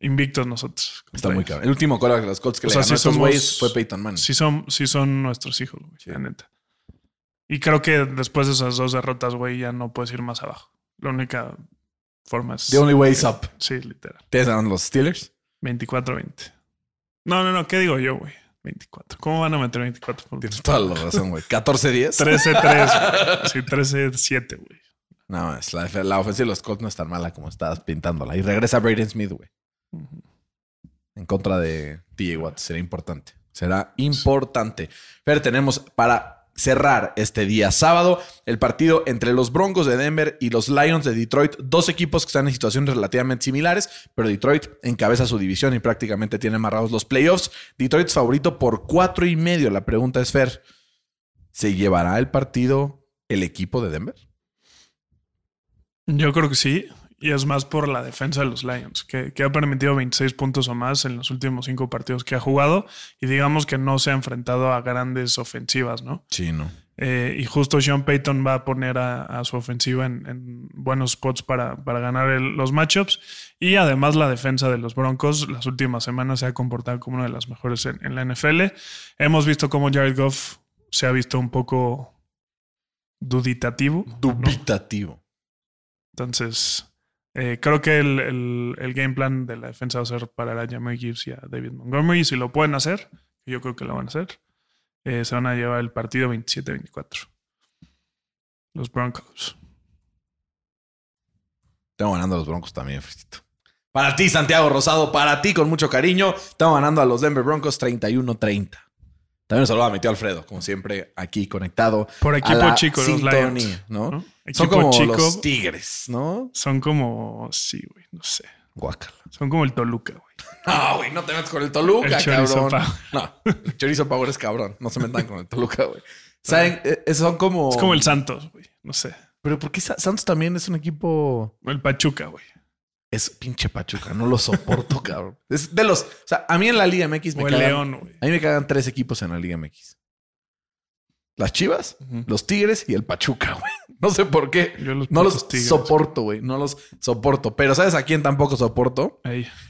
invictos 0.00 0.46
nosotros. 0.46 1.04
Está 1.12 1.30
muy 1.30 1.44
cabrón. 1.44 1.64
El 1.64 1.70
último 1.70 1.98
coreback 1.98 2.22
de 2.22 2.26
los 2.26 2.40
Colts 2.40 2.60
que 2.60 2.66
O 2.66 2.68
le 2.68 2.72
sea, 2.74 2.80
ganó 2.80 2.86
sí 2.88 2.92
a 2.92 2.96
estos 2.96 3.14
somos- 3.14 3.18
güeyes 3.20 3.58
fue 3.58 3.72
Peyton 3.72 4.02
Manning. 4.02 4.18
Sí 4.18 4.34
son, 4.34 4.64
sí 4.68 4.86
son 4.86 5.22
nuestros 5.22 5.60
hijos, 5.60 5.80
güey. 5.80 5.94
Sí. 5.98 6.10
La 6.10 6.18
neta. 6.18 6.50
Y 7.48 7.60
creo 7.60 7.80
que 7.82 8.04
después 8.06 8.46
de 8.46 8.54
esas 8.54 8.76
dos 8.76 8.92
derrotas, 8.92 9.34
güey, 9.34 9.58
ya 9.58 9.72
no 9.72 9.92
puedes 9.92 10.12
ir 10.12 10.22
más 10.22 10.42
abajo. 10.42 10.72
La 10.98 11.10
única 11.10 11.56
forma 12.24 12.54
es... 12.54 12.68
The 12.68 12.78
only 12.78 12.94
way 12.94 13.12
is 13.12 13.24
up. 13.24 13.48
Sí, 13.58 13.80
literal. 13.80 14.24
¿Tienes 14.30 14.48
ganando 14.48 14.70
los 14.70 14.82
Steelers? 14.82 15.32
24-20. 15.62 16.52
No, 17.24 17.42
no, 17.44 17.52
no. 17.52 17.66
¿Qué 17.66 17.78
digo 17.78 17.98
yo, 17.98 18.16
güey? 18.16 18.32
24. 18.64 19.18
¿Cómo 19.20 19.40
van 19.40 19.54
a 19.54 19.58
meter 19.58 19.82
24 19.82 20.28
puntos? 20.28 20.50
Tienes 20.50 20.62
toda 20.62 20.80
la 20.80 20.94
razón, 20.94 21.30
güey. 21.30 21.42
14-10. 21.42 22.10
13-3. 22.12 23.48
Sí, 23.48 23.58
13-7, 23.60 24.56
güey. 24.56 24.80
No, 25.28 25.56
es 25.56 25.72
la, 25.72 25.88
la 26.04 26.18
ofensiva 26.18 26.44
de 26.44 26.50
los 26.50 26.62
Colts 26.62 26.82
no 26.82 26.88
es 26.88 26.96
tan 26.96 27.08
mala 27.08 27.32
como 27.32 27.48
estabas 27.48 27.80
pintándola. 27.80 28.36
Y 28.36 28.42
regresa 28.42 28.78
Braden 28.80 29.08
Smith, 29.08 29.30
güey. 29.30 29.48
En 31.14 31.26
contra 31.26 31.58
de 31.58 32.00
TJ 32.16 32.36
Watt. 32.36 32.58
Será 32.58 32.78
importante. 32.78 33.32
Será 33.52 33.94
importante. 33.96 34.88
Fer, 35.24 35.40
tenemos 35.40 35.78
para 35.78 36.41
cerrar 36.54 37.12
este 37.16 37.46
día 37.46 37.70
sábado 37.70 38.20
el 38.46 38.58
partido 38.58 39.02
entre 39.06 39.32
los 39.32 39.52
Broncos 39.52 39.86
de 39.86 39.96
Denver 39.96 40.36
y 40.40 40.50
los 40.50 40.68
Lions 40.68 41.04
de 41.04 41.14
Detroit. 41.14 41.56
Dos 41.58 41.88
equipos 41.88 42.24
que 42.24 42.30
están 42.30 42.46
en 42.46 42.52
situaciones 42.52 42.94
relativamente 42.94 43.44
similares, 43.44 43.88
pero 44.14 44.28
Detroit 44.28 44.66
encabeza 44.82 45.26
su 45.26 45.38
división 45.38 45.74
y 45.74 45.78
prácticamente 45.78 46.38
tiene 46.38 46.56
amarrados 46.56 46.90
los 46.90 47.04
playoffs. 47.04 47.50
Detroit 47.78 48.08
es 48.08 48.14
favorito 48.14 48.58
por 48.58 48.86
cuatro 48.86 49.26
y 49.26 49.36
medio. 49.36 49.70
La 49.70 49.84
pregunta 49.84 50.20
es, 50.20 50.32
Fer, 50.32 50.62
¿se 51.50 51.74
llevará 51.74 52.18
el 52.18 52.30
partido 52.30 53.06
el 53.28 53.42
equipo 53.42 53.82
de 53.82 53.90
Denver? 53.90 54.14
Yo 56.06 56.32
creo 56.32 56.48
que 56.48 56.56
sí. 56.56 56.86
Y 57.22 57.30
es 57.30 57.46
más 57.46 57.64
por 57.64 57.86
la 57.86 58.02
defensa 58.02 58.40
de 58.40 58.46
los 58.46 58.64
Lions, 58.64 59.04
que, 59.04 59.32
que, 59.32 59.44
ha 59.44 59.52
permitido 59.52 59.94
26 59.94 60.34
puntos 60.34 60.66
o 60.66 60.74
más 60.74 61.04
en 61.04 61.16
los 61.16 61.30
últimos 61.30 61.66
cinco 61.66 61.88
partidos 61.88 62.24
que 62.24 62.34
ha 62.34 62.40
jugado. 62.40 62.84
Y 63.20 63.26
digamos 63.26 63.64
que 63.64 63.78
no 63.78 64.00
se 64.00 64.10
ha 64.10 64.14
enfrentado 64.14 64.72
a 64.72 64.82
grandes 64.82 65.38
ofensivas, 65.38 66.02
¿no? 66.02 66.24
Sí, 66.30 66.50
no. 66.50 66.68
Eh, 66.96 67.36
y 67.38 67.44
justo 67.44 67.80
Sean 67.80 68.04
Payton 68.04 68.44
va 68.46 68.54
a 68.54 68.64
poner 68.64 68.98
a, 68.98 69.42
su 69.44 69.56
ofensiva 69.56 70.04
en, 70.04 70.68
buenos 70.74 71.12
spots 71.12 71.42
para, 71.42 71.82
para 71.84 72.00
ganar 72.00 72.40
los 72.40 72.72
matchups. 72.72 73.20
Y 73.60 73.76
además 73.76 74.16
la 74.16 74.28
defensa 74.28 74.68
de 74.68 74.78
los 74.78 74.94
Broncos 74.96 75.48
las 75.48 75.66
últimas 75.66 76.04
semanas 76.04 76.40
se 76.40 76.46
ha 76.46 76.54
comportado 76.54 77.00
como 77.00 77.18
una 77.18 77.26
de 77.26 77.32
las 77.32 77.48
mejores 77.48 77.86
en, 77.86 78.04
en 78.04 78.14
la 78.16 78.24
NFL. 78.24 78.62
Hemos 79.18 79.46
visto 79.46 79.70
cómo 79.70 79.90
Jared 79.92 80.16
Goff 80.16 80.56
se 80.90 81.06
ha 81.06 81.12
visto 81.12 81.38
un 81.38 81.50
poco 81.50 82.14
duditativo. 83.20 84.04
Dubitativo. 84.20 85.22
Entonces, 86.12 86.91
eh, 87.34 87.58
creo 87.60 87.80
que 87.80 87.98
el, 87.98 88.92
game 88.94 89.14
plan 89.14 89.46
de 89.46 89.56
la 89.56 89.68
defensa 89.68 89.98
va 89.98 90.02
a 90.02 90.06
ser 90.06 90.28
parar 90.28 90.58
a 90.58 90.66
Gibbs 90.66 91.26
y 91.26 91.32
a 91.32 91.40
David 91.48 91.72
Montgomery. 91.72 92.24
Si 92.24 92.36
lo 92.36 92.52
pueden 92.52 92.74
hacer, 92.74 93.08
yo 93.46 93.60
creo 93.60 93.74
que 93.74 93.84
lo 93.84 93.94
van 93.94 94.06
a 94.06 94.08
hacer, 94.08 94.40
eh, 95.04 95.24
se 95.24 95.34
van 95.34 95.46
a 95.46 95.54
llevar 95.54 95.80
el 95.80 95.92
partido 95.92 96.32
27-24. 96.32 97.28
Los 98.74 98.90
Broncos. 98.90 99.58
Tengo 101.96 102.12
ganando 102.12 102.36
a 102.36 102.38
los 102.38 102.48
Broncos 102.48 102.72
también, 102.72 103.00
Frisito. 103.02 103.38
Para 103.92 104.16
ti, 104.16 104.30
Santiago 104.30 104.70
Rosado, 104.70 105.12
para 105.12 105.42
ti 105.42 105.52
con 105.52 105.68
mucho 105.68 105.90
cariño. 105.90 106.34
Estamos 106.34 106.76
ganando 106.76 107.02
a 107.02 107.06
los 107.06 107.20
Denver 107.20 107.44
Broncos 107.44 107.80
31-30. 107.80 108.78
También 109.52 109.64
un 109.64 109.66
saludo 109.66 109.84
a 109.84 109.90
mi 109.90 110.00
tío 110.00 110.08
Alfredo, 110.08 110.46
como 110.46 110.62
siempre, 110.62 111.12
aquí 111.14 111.46
conectado. 111.46 112.08
Por 112.20 112.34
equipo 112.36 112.74
chico, 112.74 113.02
los 113.02 113.20
Lions. 113.20 113.82
¿no? 113.86 114.24
Son 114.50 114.66
como 114.66 114.90
los 115.04 115.42
Tigres, 115.42 116.04
¿no? 116.08 116.50
Son 116.54 116.80
como, 116.80 117.50
sí, 117.52 117.86
güey, 117.92 118.06
no 118.12 118.22
sé. 118.22 118.44
Guácala. 118.74 119.12
Son 119.28 119.50
como 119.50 119.64
el 119.64 119.74
Toluca, 119.74 120.14
güey. 120.14 120.34
No, 120.66 120.96
güey, 120.96 121.10
no 121.10 121.22
te 121.24 121.34
metas 121.34 121.50
con 121.50 121.62
el 121.62 121.70
Toluca, 121.70 122.16
cabrón. 122.24 122.82
No, 123.12 123.30
el 123.44 123.76
Chorizo 123.76 124.08
Power 124.08 124.30
es 124.30 124.38
cabrón. 124.38 124.74
No 124.80 124.88
se 124.88 125.00
metan 125.00 125.26
con 125.26 125.40
el 125.40 125.46
Toluca, 125.46 125.84
güey. 125.84 126.00
¿Saben? 126.42 126.80
Eh, 126.82 127.02
eh, 127.06 127.12
son 127.12 127.36
como. 127.36 127.72
Es 127.72 127.76
como 127.76 127.92
el 127.92 128.00
Santos, 128.00 128.50
güey. 128.52 128.64
No 128.82 128.94
sé. 128.94 129.14
Pero 129.42 129.58
¿por 129.58 129.70
qué 129.70 129.82
Santos 129.82 130.24
también 130.24 130.56
es 130.56 130.66
un 130.68 130.76
equipo. 130.76 131.58
El 131.66 131.82
Pachuca, 131.82 132.28
güey. 132.28 132.44
Es 133.12 133.28
pinche 133.28 133.68
Pachuca, 133.68 134.14
no 134.14 134.24
lo 134.26 134.38
soporto, 134.38 135.02
cabrón. 135.04 135.38
Es 135.50 135.74
de 135.74 135.84
los. 135.84 136.00
O 136.00 136.26
sea, 136.26 136.46
a 136.48 136.56
mí 136.56 136.68
en 136.68 136.78
la 136.78 136.86
Liga 136.86 137.06
MX 137.06 137.36
me 137.36 137.44
o 137.44 137.48
León, 137.48 137.98
güey. 138.00 138.14
A 138.22 138.24
mí 138.24 138.32
me 138.32 138.40
cagan 138.40 138.66
tres 138.66 138.88
equipos 138.88 139.20
en 139.20 139.30
la 139.30 139.38
Liga 139.38 139.58
MX: 139.58 139.98
las 141.36 141.52
Chivas, 141.52 141.98
los 142.26 142.46
Tigres 142.46 142.86
y 142.88 142.94
el 142.94 143.04
Pachuca, 143.04 143.52
güey. 143.60 143.72
No 144.00 144.10
sé 144.10 144.24
por 144.24 144.50
qué. 144.50 144.74
no 145.10 145.22
los 145.22 145.46
soporto, 145.68 146.22
güey. 146.22 146.40
No 146.40 146.56
los 146.56 146.78
soporto. 147.00 147.54
Pero 147.54 147.74
¿sabes 147.74 147.94
a 147.94 148.02
quién 148.04 148.22
tampoco 148.22 148.56
soporto? 148.56 149.20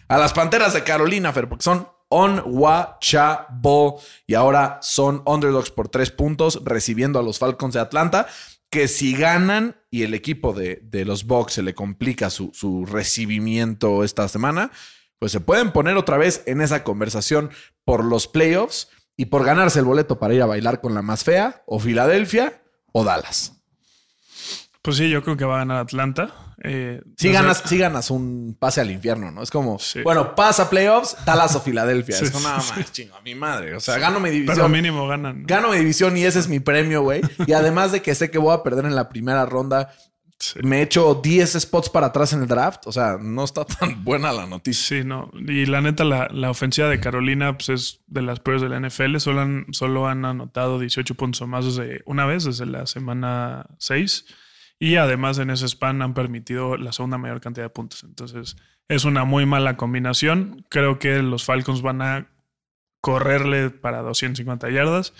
A 0.08 0.18
las 0.18 0.32
panteras 0.32 0.72
de 0.72 0.84
Carolina, 0.84 1.32
Fer, 1.32 1.48
porque 1.48 1.64
son 1.64 1.88
unwatchable 2.10 3.94
y 4.26 4.34
ahora 4.34 4.78
son 4.82 5.22
underdogs 5.26 5.70
por 5.70 5.88
tres 5.88 6.10
puntos, 6.10 6.60
recibiendo 6.64 7.18
a 7.18 7.22
los 7.22 7.38
Falcons 7.38 7.74
de 7.74 7.80
Atlanta 7.80 8.26
que 8.70 8.88
si 8.88 9.14
ganan 9.14 9.81
y 9.92 10.04
el 10.04 10.14
equipo 10.14 10.54
de, 10.54 10.80
los 11.04 11.26
Bucks 11.26 11.52
se 11.52 11.62
le 11.62 11.74
complica 11.74 12.30
su, 12.30 12.50
su, 12.54 12.86
recibimiento 12.86 14.02
esta 14.04 14.26
semana, 14.26 14.72
pues 15.18 15.32
se 15.32 15.40
pueden 15.40 15.70
poner 15.70 15.98
otra 15.98 16.16
vez 16.16 16.42
en 16.46 16.62
esa 16.62 16.82
conversación 16.82 17.50
por 17.84 18.02
los 18.02 18.26
playoffs 18.26 18.88
y 19.18 19.26
por 19.26 19.44
ganarse 19.44 19.80
el 19.80 19.84
boleto 19.84 20.18
para 20.18 20.32
ir 20.32 20.40
a 20.40 20.46
bailar 20.46 20.80
con 20.80 20.94
la 20.94 21.02
más 21.02 21.24
fea, 21.24 21.62
o 21.66 21.78
Filadelfia 21.78 22.62
o 22.92 23.04
Dallas. 23.04 23.61
Pues 24.82 24.96
sí, 24.96 25.08
yo 25.08 25.22
creo 25.22 25.36
que 25.36 25.44
va 25.44 25.56
a 25.56 25.58
ganar 25.58 25.78
Atlanta. 25.78 26.34
Eh, 26.64 27.00
si, 27.16 27.30
ganas, 27.30 27.62
ganas 27.70 28.10
un 28.10 28.56
pase 28.58 28.80
al 28.80 28.90
infierno, 28.90 29.30
¿no? 29.30 29.42
Es 29.42 29.50
como, 29.50 29.78
bueno, 30.02 30.34
pasa 30.34 30.68
playoffs, 30.68 31.16
Dallas 31.24 31.54
o 31.54 31.60
Filadelfia. 31.60 32.16
es 32.20 32.34
nada 32.34 32.56
más 32.56 32.92
chingo, 32.92 33.16
a 33.16 33.20
mi 33.20 33.34
madre. 33.34 33.76
O 33.76 33.80
sea, 33.80 33.98
gano 33.98 34.18
mi 34.18 34.30
división. 34.30 34.56
Pero 34.56 34.68
mínimo 34.68 35.06
ganan. 35.06 35.44
Gano 35.44 35.70
mi 35.70 35.76
división 35.76 36.16
y 36.16 36.24
ese 36.24 36.40
es 36.40 36.48
mi 36.48 36.58
premio, 36.58 37.02
güey. 37.02 37.20
Y 37.46 37.52
además 37.52 37.92
de 37.92 38.02
que 38.02 38.14
sé 38.14 38.30
que 38.30 38.38
voy 38.38 38.54
a 38.54 38.62
perder 38.64 38.84
en 38.84 38.96
la 38.96 39.08
primera 39.08 39.46
ronda, 39.46 39.92
me 40.62 40.78
he 40.78 40.82
hecho 40.82 41.20
10 41.22 41.60
spots 41.60 41.88
para 41.88 42.08
atrás 42.08 42.32
en 42.32 42.42
el 42.42 42.48
draft. 42.48 42.86
O 42.86 42.92
sea, 42.92 43.18
no 43.20 43.44
está 43.44 43.64
tan 43.64 44.02
buena 44.04 44.32
la 44.32 44.46
noticia. 44.46 44.98
Sí, 44.98 45.04
no. 45.04 45.30
Y 45.34 45.66
la 45.66 45.80
neta, 45.80 46.04
la, 46.04 46.50
ofensiva 46.50 46.88
de 46.88 47.00
Carolina 47.00 47.56
pues, 47.56 47.68
es 47.68 48.00
de 48.08 48.22
las 48.22 48.40
peores 48.40 48.62
de 48.62 48.68
la 48.68 48.80
NFL. 48.80 49.18
Solo 49.18 49.42
han, 49.42 49.66
solo 49.70 50.08
han 50.08 50.24
anotado 50.24 50.78
18 50.78 51.14
puntos 51.14 51.42
o 51.42 51.46
más 51.46 51.64
desde 51.64 52.02
una 52.04 52.26
vez, 52.26 52.44
desde 52.44 52.66
la 52.66 52.86
semana 52.86 53.66
6. 53.78 54.24
Y 54.82 54.96
además 54.96 55.38
en 55.38 55.50
ese 55.50 55.68
span 55.68 56.02
han 56.02 56.12
permitido 56.12 56.76
la 56.76 56.90
segunda 56.90 57.16
mayor 57.16 57.40
cantidad 57.40 57.66
de 57.66 57.70
puntos. 57.70 58.02
Entonces 58.02 58.56
es 58.88 59.04
una 59.04 59.24
muy 59.24 59.46
mala 59.46 59.76
combinación. 59.76 60.66
Creo 60.70 60.98
que 60.98 61.22
los 61.22 61.44
Falcons 61.44 61.82
van 61.82 62.02
a 62.02 62.26
correrle 63.00 63.70
para 63.70 64.02
250 64.02 64.70
yardas. 64.70 65.14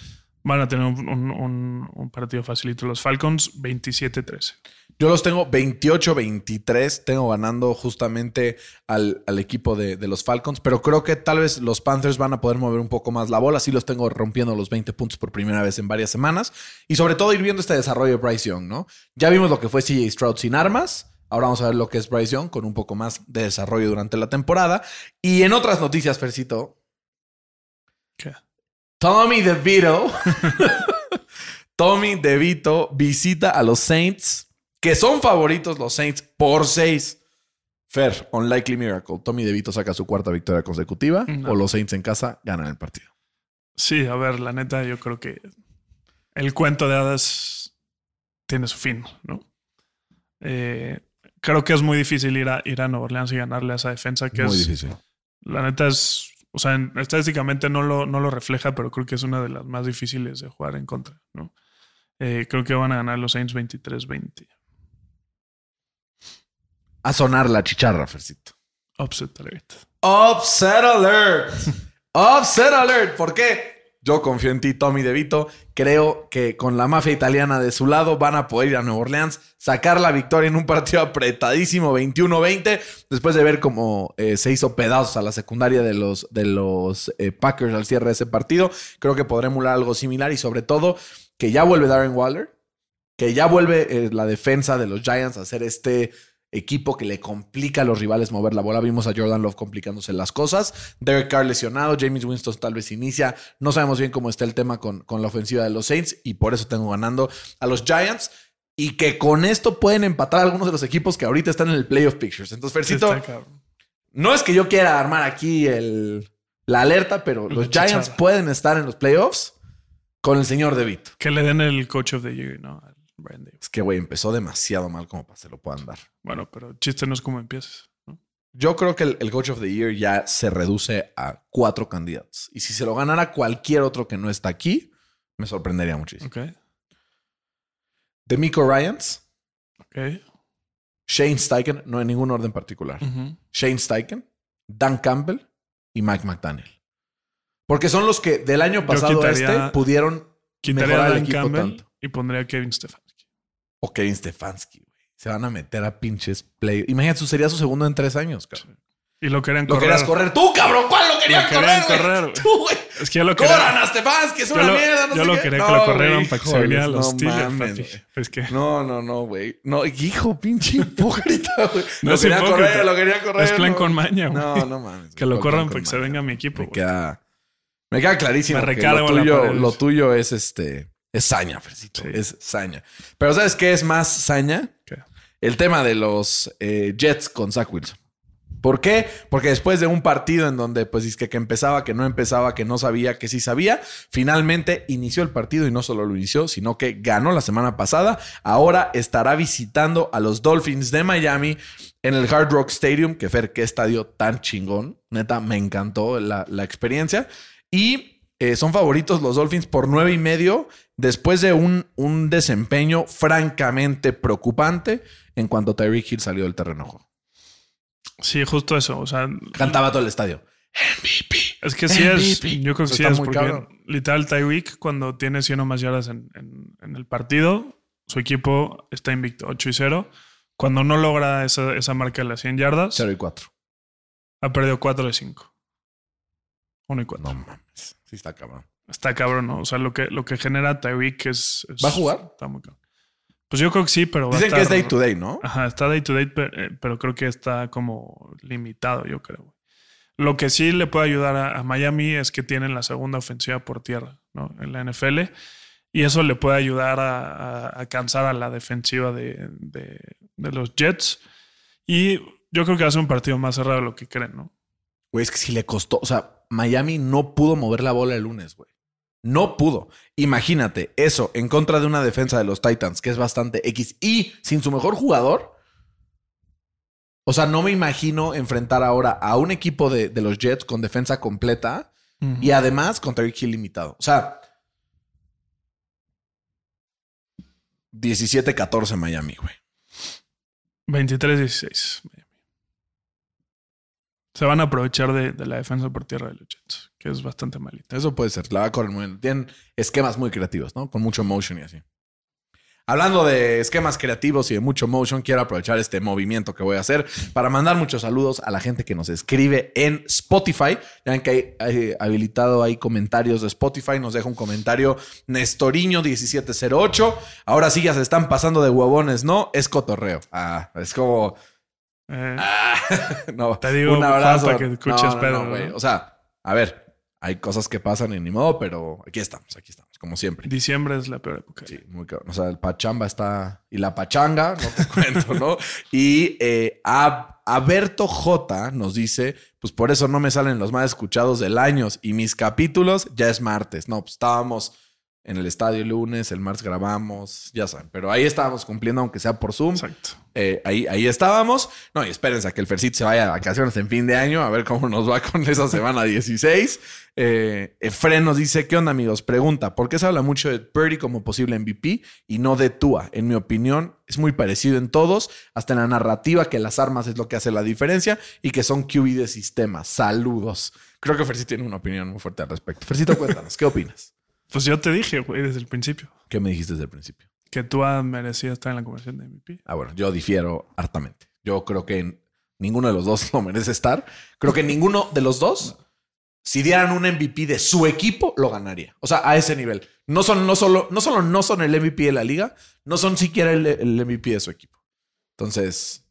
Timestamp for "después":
83.10-83.36, 189.48-189.80, 210.96-211.40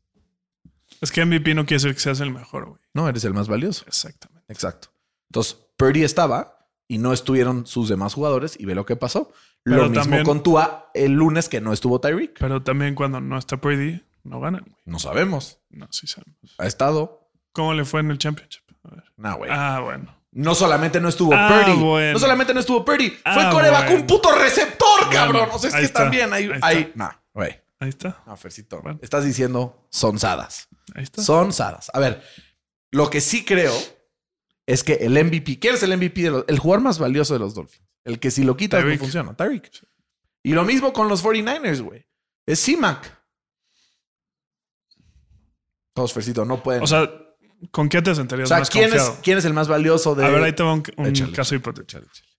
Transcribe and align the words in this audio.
Es 0.99 1.11
que 1.11 1.25
MVP 1.25 1.53
no 1.53 1.65
quiere 1.65 1.81
decir 1.81 1.93
que 1.93 2.01
seas 2.01 2.19
el 2.19 2.31
mejor, 2.31 2.67
güey. 2.67 2.81
No, 2.93 3.07
eres 3.07 3.23
el 3.23 3.33
más 3.33 3.47
valioso. 3.47 3.83
Exactamente. 3.87 4.51
Exacto. 4.51 4.89
Entonces, 5.29 5.57
Purdy 5.77 6.03
estaba 6.03 6.60
y 6.91 6.97
no 6.97 7.13
estuvieron 7.13 7.65
sus 7.65 7.87
demás 7.87 8.13
jugadores 8.13 8.59
y 8.59 8.65
ve 8.65 8.75
lo 8.75 8.85
que 8.85 8.97
pasó. 8.97 9.31
lo 9.63 9.89
mismo 9.89 10.23
con 10.23 10.43
Tua 10.43 10.91
el 10.93 11.13
lunes 11.13 11.47
que 11.47 11.61
no 11.61 11.71
estuvo 11.71 12.01
Tyreek. 12.01 12.37
Pero 12.37 12.63
también 12.63 12.95
cuando 12.95 13.21
no 13.21 13.37
está 13.37 13.55
Brady, 13.55 14.03
no 14.25 14.41
ganan. 14.41 14.65
No 14.83 14.99
sabemos. 14.99 15.59
No, 15.69 15.87
sí 15.89 16.05
sabemos. 16.07 16.53
Ha 16.57 16.67
estado. 16.67 17.29
¿Cómo 17.53 17.73
le 17.73 17.85
fue 17.85 18.01
en 18.01 18.11
el 18.11 18.17
Championship? 18.17 18.63
A 18.83 18.95
ver. 18.95 19.05
No, 19.15 19.37
güey. 19.37 19.49
Ah, 19.53 19.79
bueno. 19.81 20.13
No 20.31 20.53
solamente 20.53 20.99
no 20.99 21.07
estuvo 21.07 21.33
ah, 21.33 21.63
Purdy. 21.63 22.11
No 22.11 22.19
solamente 22.19 22.53
no 22.53 22.59
estuvo 22.59 22.83
Purdy. 22.83 23.09
fue 23.09 23.21
ah, 23.23 23.49
coreback 23.49 23.91
un 23.91 24.05
puto 24.05 24.29
receptor, 24.33 25.09
cabrón. 25.09 25.47
O 25.53 25.59
sea, 25.59 25.69
es 25.69 25.87
que 25.87 25.93
también 25.93 26.33
hay. 26.33 26.51
Ahí, 26.61 26.91
no, 26.95 27.09
güey. 27.33 27.57
Ahí 27.79 27.87
está. 27.87 28.21
No, 28.27 28.35
Fercito. 28.35 28.83
Estás 29.01 29.23
diciendo 29.23 29.87
sonzadas. 29.89 30.67
Ahí 30.93 31.03
está. 31.03 31.21
Sonzadas. 31.21 31.89
A 31.93 31.99
ver, 32.01 32.21
lo 32.91 33.09
que 33.09 33.21
sí 33.21 33.45
creo 33.45 33.73
es 34.71 34.83
que 34.83 34.93
el 34.93 35.11
MVP, 35.13 35.59
¿quién 35.59 35.75
es 35.75 35.83
el 35.83 35.95
MVP 35.97 36.21
de 36.21 36.31
los, 36.31 36.45
el 36.47 36.59
jugador 36.59 36.83
más 36.83 36.97
valioso 36.99 37.33
de 37.33 37.39
los 37.39 37.53
Dolphins? 37.53 37.85
El 38.03 38.19
que 38.19 38.31
si 38.31 38.43
lo 38.43 38.55
quitas 38.57 38.83
no 38.83 38.97
funciona, 38.97 39.33
Tyreek. 39.35 39.69
Y 40.43 40.53
lo 40.53 40.63
mismo 40.63 40.91
con 40.93 41.07
los 41.07 41.23
49ers, 41.23 41.81
güey. 41.81 42.05
Es 42.45 42.63
CIMAC. 42.63 43.11
Todos, 45.93 46.13
Fercito, 46.13 46.45
no 46.45 46.63
pueden. 46.63 46.83
O 46.83 46.87
sea, 46.87 47.09
¿con 47.71 47.89
qué 47.89 48.01
te 48.01 48.11
O 48.11 48.15
sentirías 48.15 48.47
sea, 48.49 48.59
más 48.59 48.69
¿quién 48.69 48.85
es, 48.85 48.91
confiado? 48.91 49.19
¿quién 49.21 49.37
es 49.37 49.45
el 49.45 49.53
más 49.53 49.67
valioso 49.67 50.15
de. 50.15 50.25
A 50.25 50.29
ver, 50.29 50.43
ahí 50.43 50.53
te 50.53 50.63
va 50.63 50.73
un, 50.73 50.83
un 50.97 51.07
Échale, 51.07 51.31
caso 51.33 51.53
hipotético. 51.55 51.97
échale, 51.99 52.05
échale. 52.11 52.29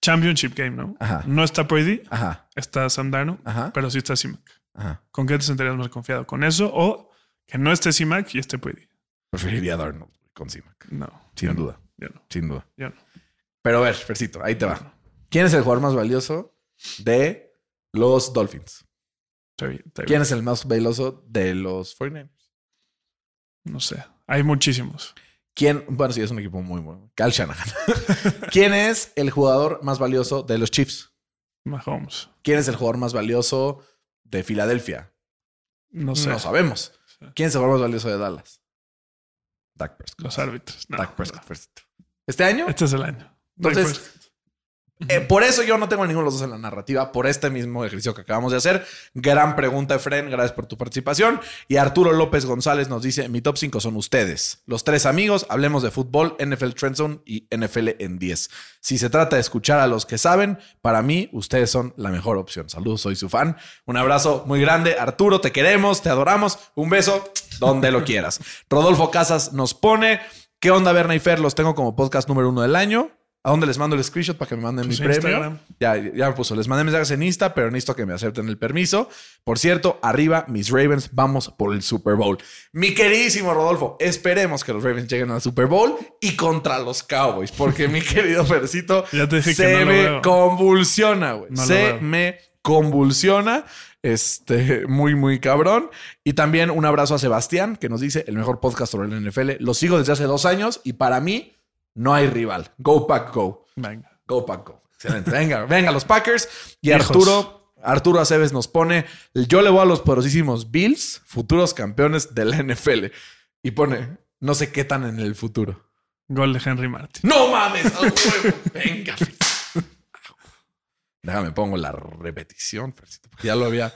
Championship 0.00 0.54
Game, 0.54 0.70
¿no? 0.76 0.96
Ajá. 0.98 1.22
No 1.26 1.44
está 1.44 1.62
Brady, 1.64 2.02
Ajá, 2.10 2.48
está 2.56 2.88
Sam 2.90 3.10
Darnold, 3.10 3.40
Ajá. 3.44 3.70
pero 3.72 3.88
sí 3.90 3.98
está 3.98 4.16
C-Mac. 4.16 4.40
ajá. 4.74 5.02
¿Con 5.10 5.26
qué 5.26 5.36
te 5.38 5.44
sentirías 5.44 5.76
más 5.76 5.88
confiado? 5.90 6.26
¿Con 6.26 6.42
eso 6.42 6.70
o 6.72 7.10
que 7.46 7.58
no 7.58 7.70
esté 7.72 7.92
C-Mac 7.92 8.34
y 8.34 8.38
esté 8.38 8.56
Brady? 8.56 8.88
Preferiría 9.30 9.76
Darnold 9.76 10.10
con 10.32 10.50
Simac. 10.50 10.86
No. 10.90 11.06
Sin 11.36 11.48
yo 11.48 11.54
no, 11.54 11.60
duda. 11.62 11.80
Yo 11.96 12.08
no. 12.08 12.22
Sin 12.28 12.48
duda. 12.48 12.66
Yo 12.76 12.90
no. 12.90 12.96
Pero 13.62 13.78
a 13.78 13.80
ver, 13.82 13.94
Fercito, 13.94 14.42
ahí 14.42 14.56
te 14.56 14.66
va. 14.66 14.94
¿Quién 15.28 15.46
es 15.46 15.54
el 15.54 15.62
jugador 15.62 15.82
más 15.82 15.94
valioso 15.94 16.58
de 16.98 17.54
los 17.92 18.32
Dolphins? 18.32 18.84
Está 19.52 19.66
bien, 19.66 19.82
está 19.86 20.02
bien. 20.02 20.08
¿Quién 20.08 20.22
es 20.22 20.32
el 20.32 20.42
más 20.42 20.66
valioso 20.66 21.24
de 21.28 21.54
los 21.54 21.98
49ers? 21.98 22.50
No 23.64 23.80
sé. 23.80 24.04
Hay 24.26 24.42
muchísimos. 24.42 25.14
¿Quién? 25.54 25.84
Bueno, 25.88 26.12
sí, 26.12 26.22
es 26.22 26.30
un 26.30 26.38
equipo 26.38 26.62
muy 26.62 26.80
bueno. 26.80 27.12
Cal 27.14 27.30
Shanahan. 27.30 27.68
¿Quién 28.50 28.74
es 28.74 29.12
el 29.16 29.30
jugador 29.30 29.80
más 29.82 29.98
valioso 29.98 30.42
de 30.42 30.58
los 30.58 30.70
Chiefs? 30.70 31.12
Mahomes. 31.64 32.30
¿Quién 32.42 32.58
es 32.58 32.68
el 32.68 32.76
jugador 32.76 32.96
más 32.96 33.12
valioso 33.12 33.84
de 34.24 34.42
Filadelfia? 34.42 35.12
No 35.90 36.16
sé. 36.16 36.30
No 36.30 36.38
sabemos. 36.38 36.98
¿Quién 37.34 37.48
es 37.48 37.54
el 37.54 37.60
jugador 37.60 37.78
más 37.78 37.82
valioso 37.82 38.08
de 38.08 38.18
Dallas? 38.18 38.61
Dak 39.74 39.96
Prescott. 39.96 40.24
Los 40.24 40.38
árbitros. 40.38 40.90
No. 40.90 40.98
Dak 40.98 41.14
Prescott. 41.14 41.44
Fercito. 41.44 41.82
¿Este 42.26 42.44
año? 42.44 42.66
Este 42.68 42.84
es 42.84 42.92
el 42.92 43.02
año. 43.02 43.36
Entonces. 43.56 44.21
Eh, 45.08 45.20
por 45.20 45.42
eso 45.42 45.62
yo 45.62 45.78
no 45.78 45.88
tengo 45.88 46.06
ninguno 46.06 46.20
de 46.20 46.24
los 46.26 46.34
dos 46.34 46.42
en 46.42 46.50
la 46.50 46.58
narrativa, 46.58 47.12
por 47.12 47.26
este 47.26 47.50
mismo 47.50 47.84
ejercicio 47.84 48.14
que 48.14 48.22
acabamos 48.22 48.52
de 48.52 48.58
hacer. 48.58 48.86
Gran 49.14 49.56
pregunta, 49.56 49.94
Efren. 49.96 50.30
Gracias 50.30 50.52
por 50.52 50.66
tu 50.66 50.76
participación. 50.76 51.40
Y 51.68 51.76
Arturo 51.76 52.12
López 52.12 52.46
González 52.46 52.88
nos 52.88 53.02
dice: 53.02 53.28
Mi 53.28 53.40
top 53.40 53.56
5 53.56 53.80
son 53.80 53.96
ustedes. 53.96 54.62
Los 54.66 54.84
tres 54.84 55.06
amigos, 55.06 55.46
hablemos 55.48 55.82
de 55.82 55.90
fútbol, 55.90 56.36
NFL 56.38 56.70
Trend 56.70 56.96
Zone 56.96 57.20
y 57.24 57.48
NFL 57.54 57.90
en 57.98 58.18
10. 58.18 58.50
Si 58.80 58.98
se 58.98 59.10
trata 59.10 59.36
de 59.36 59.40
escuchar 59.40 59.80
a 59.80 59.86
los 59.86 60.06
que 60.06 60.18
saben, 60.18 60.58
para 60.80 61.02
mí, 61.02 61.28
ustedes 61.32 61.70
son 61.70 61.94
la 61.96 62.10
mejor 62.10 62.36
opción. 62.36 62.68
Saludos, 62.68 63.00
soy 63.00 63.16
su 63.16 63.28
fan. 63.28 63.56
Un 63.86 63.96
abrazo 63.96 64.44
muy 64.46 64.60
grande. 64.60 64.96
Arturo, 64.98 65.40
te 65.40 65.52
queremos, 65.52 66.02
te 66.02 66.10
adoramos. 66.10 66.58
Un 66.74 66.90
beso 66.90 67.32
donde 67.58 67.90
lo 67.90 68.04
quieras. 68.04 68.40
Rodolfo 68.68 69.10
Casas 69.10 69.52
nos 69.52 69.74
pone: 69.74 70.20
¿Qué 70.60 70.70
onda, 70.70 70.92
Berna 70.92 71.14
y 71.14 71.18
Fer? 71.18 71.40
Los 71.40 71.54
tengo 71.54 71.74
como 71.74 71.96
podcast 71.96 72.28
número 72.28 72.48
uno 72.48 72.62
del 72.62 72.76
año. 72.76 73.10
¿A 73.44 73.50
dónde 73.50 73.66
les 73.66 73.76
mando 73.76 73.96
el 73.96 74.04
screenshot 74.04 74.36
para 74.36 74.48
que 74.48 74.54
me 74.54 74.62
manden 74.62 74.86
Pues 74.86 75.00
mi 75.00 75.06
premio? 75.08 75.58
Ya, 75.80 75.96
ya 75.96 76.28
me 76.28 76.32
puso. 76.32 76.54
Les 76.54 76.68
mandé 76.68 76.84
mensajes 76.84 77.10
en 77.10 77.24
Insta, 77.24 77.52
pero 77.54 77.72
necesito 77.72 77.96
que 77.96 78.06
me 78.06 78.14
acepten 78.14 78.48
el 78.48 78.56
permiso. 78.56 79.08
Por 79.42 79.58
cierto, 79.58 79.98
arriba, 80.00 80.44
mis 80.46 80.70
Ravens, 80.70 81.10
vamos 81.12 81.52
por 81.58 81.74
el 81.74 81.82
Super 81.82 82.14
Bowl. 82.14 82.38
Mi 82.72 82.94
queridísimo 82.94 83.52
Rodolfo, 83.52 83.96
esperemos 83.98 84.62
que 84.62 84.72
los 84.72 84.84
Ravens 84.84 85.08
lleguen 85.08 85.32
al 85.32 85.40
Super 85.40 85.66
Bowl 85.66 85.96
y 86.20 86.36
contra 86.36 86.78
los 86.78 87.02
Cowboys, 87.02 87.50
porque 87.50 87.88
mi 87.88 88.00
querido 88.02 88.44
Fercito 88.44 89.04
se 89.10 89.84
no 89.84 89.86
me 89.86 90.22
convulsiona, 90.22 91.32
güey. 91.32 91.50
No 91.50 91.66
se 91.66 91.94
me 92.00 92.38
convulsiona. 92.62 93.64
Este, 94.02 94.86
muy, 94.86 95.16
muy 95.16 95.40
cabrón. 95.40 95.90
Y 96.22 96.34
también 96.34 96.70
un 96.70 96.84
abrazo 96.84 97.16
a 97.16 97.18
Sebastián, 97.18 97.76
que 97.76 97.88
nos 97.88 98.00
dice 98.00 98.24
el 98.28 98.36
mejor 98.36 98.60
podcast 98.60 98.92
sobre 98.92 99.08
el 99.08 99.28
NFL. 99.28 99.52
Lo 99.58 99.74
sigo 99.74 99.98
desde 99.98 100.12
hace 100.12 100.24
dos 100.24 100.46
años 100.46 100.80
y 100.84 100.92
para 100.92 101.20
mí 101.20 101.56
no 101.94 102.14
hay 102.14 102.26
rival. 102.28 102.70
Go 102.78 103.06
Pack 103.06 103.32
Go. 103.34 103.66
Venga. 103.76 104.20
Go 104.26 104.44
Pack 104.46 104.66
Go. 104.66 104.82
Excelente. 104.94 105.30
Venga, 105.30 105.64
venga, 105.66 105.90
los 105.92 106.04
Packers. 106.04 106.48
Y 106.80 106.90
Hijos. 106.90 107.06
Arturo, 107.06 107.74
Arturo 107.82 108.20
Aceves 108.20 108.52
nos 108.52 108.68
pone: 108.68 109.04
Yo 109.34 109.62
le 109.62 109.70
voy 109.70 109.80
a 109.80 109.84
los 109.84 110.00
poderosísimos 110.00 110.70
Bills, 110.70 111.22
futuros 111.24 111.74
campeones 111.74 112.34
de 112.34 112.44
la 112.44 112.62
NFL. 112.62 113.06
Y 113.62 113.70
pone: 113.72 114.18
No 114.40 114.54
sé 114.54 114.70
qué 114.72 114.84
tan 114.84 115.04
en 115.04 115.18
el 115.18 115.34
futuro. 115.34 115.88
Gol 116.28 116.52
de 116.54 116.60
Henry 116.64 116.88
Martin. 116.88 117.28
¡No 117.28 117.48
mames! 117.48 117.92
Venga. 118.72 119.16
Déjame 121.22 121.52
pongo 121.52 121.76
la 121.76 121.92
repetición, 121.92 122.92
Fercito, 122.94 123.28
porque 123.30 123.46
ya 123.48 123.56
lo 123.56 123.66
había. 123.66 123.92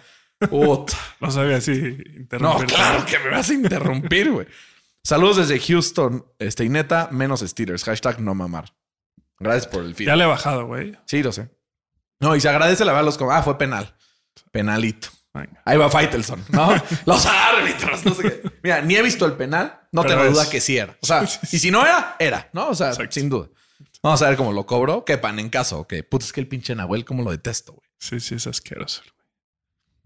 Puta. 0.50 0.96
No 1.20 1.30
sabía 1.30 1.60
si 1.62 1.72
No, 1.72 1.86
interrumpir. 2.18 2.66
claro 2.66 3.06
que 3.06 3.18
me 3.18 3.30
vas 3.30 3.48
a 3.48 3.54
interrumpir, 3.54 4.30
güey. 4.30 4.46
Saludos 5.06 5.36
desde 5.36 5.60
Houston. 5.60 6.26
Este, 6.40 6.64
y 6.64 6.68
neta, 6.68 7.08
menos 7.12 7.38
Steelers. 7.38 7.84
Hashtag 7.84 8.18
no 8.20 8.34
mamar. 8.34 8.74
Gracias 9.38 9.68
por 9.68 9.84
el 9.84 9.94
feed. 9.94 10.08
Ya 10.08 10.16
le 10.16 10.24
he 10.24 10.26
bajado, 10.26 10.66
güey. 10.66 10.98
Sí, 11.04 11.22
lo 11.22 11.30
sé. 11.30 11.48
No, 12.18 12.34
y 12.34 12.40
se 12.40 12.48
agradece 12.48 12.84
la 12.84 12.90
verdad 12.90 13.04
los... 13.04 13.18
Ah, 13.30 13.40
fue 13.44 13.56
penal. 13.56 13.94
Penalito. 14.50 15.06
Venga. 15.32 15.62
Ahí 15.64 15.78
va 15.78 15.88
Faitelson, 15.88 16.44
¿no? 16.48 16.74
los 17.06 17.24
árbitros, 17.24 18.04
no 18.04 18.14
sé 18.14 18.22
qué. 18.22 18.50
Mira, 18.64 18.82
ni 18.82 18.96
he 18.96 19.02
visto 19.02 19.26
el 19.26 19.34
penal. 19.34 19.78
No 19.92 20.02
Pero 20.02 20.14
tengo 20.14 20.24
es- 20.24 20.32
duda 20.32 20.50
que 20.50 20.60
sí 20.60 20.76
era. 20.76 20.98
O 21.00 21.06
sea, 21.06 21.22
y 21.52 21.58
si 21.58 21.70
no 21.70 21.82
era, 21.86 22.16
era, 22.18 22.50
¿no? 22.52 22.70
O 22.70 22.74
sea, 22.74 22.88
Exacto. 22.88 23.12
sin 23.12 23.28
duda. 23.28 23.48
Vamos 24.02 24.20
a 24.22 24.28
ver 24.28 24.36
cómo 24.36 24.50
lo 24.50 24.66
cobro. 24.66 25.04
Que 25.04 25.18
pan 25.18 25.38
en 25.38 25.50
caso. 25.50 25.86
Que 25.86 26.02
puta, 26.02 26.24
es 26.24 26.32
que 26.32 26.40
el 26.40 26.48
pinche 26.48 26.74
Nahuel, 26.74 27.04
cómo 27.04 27.22
lo 27.22 27.30
detesto, 27.30 27.74
güey. 27.74 27.88
Sí, 28.00 28.18
sí, 28.18 28.34
es 28.34 28.48
asqueroso. 28.48 29.02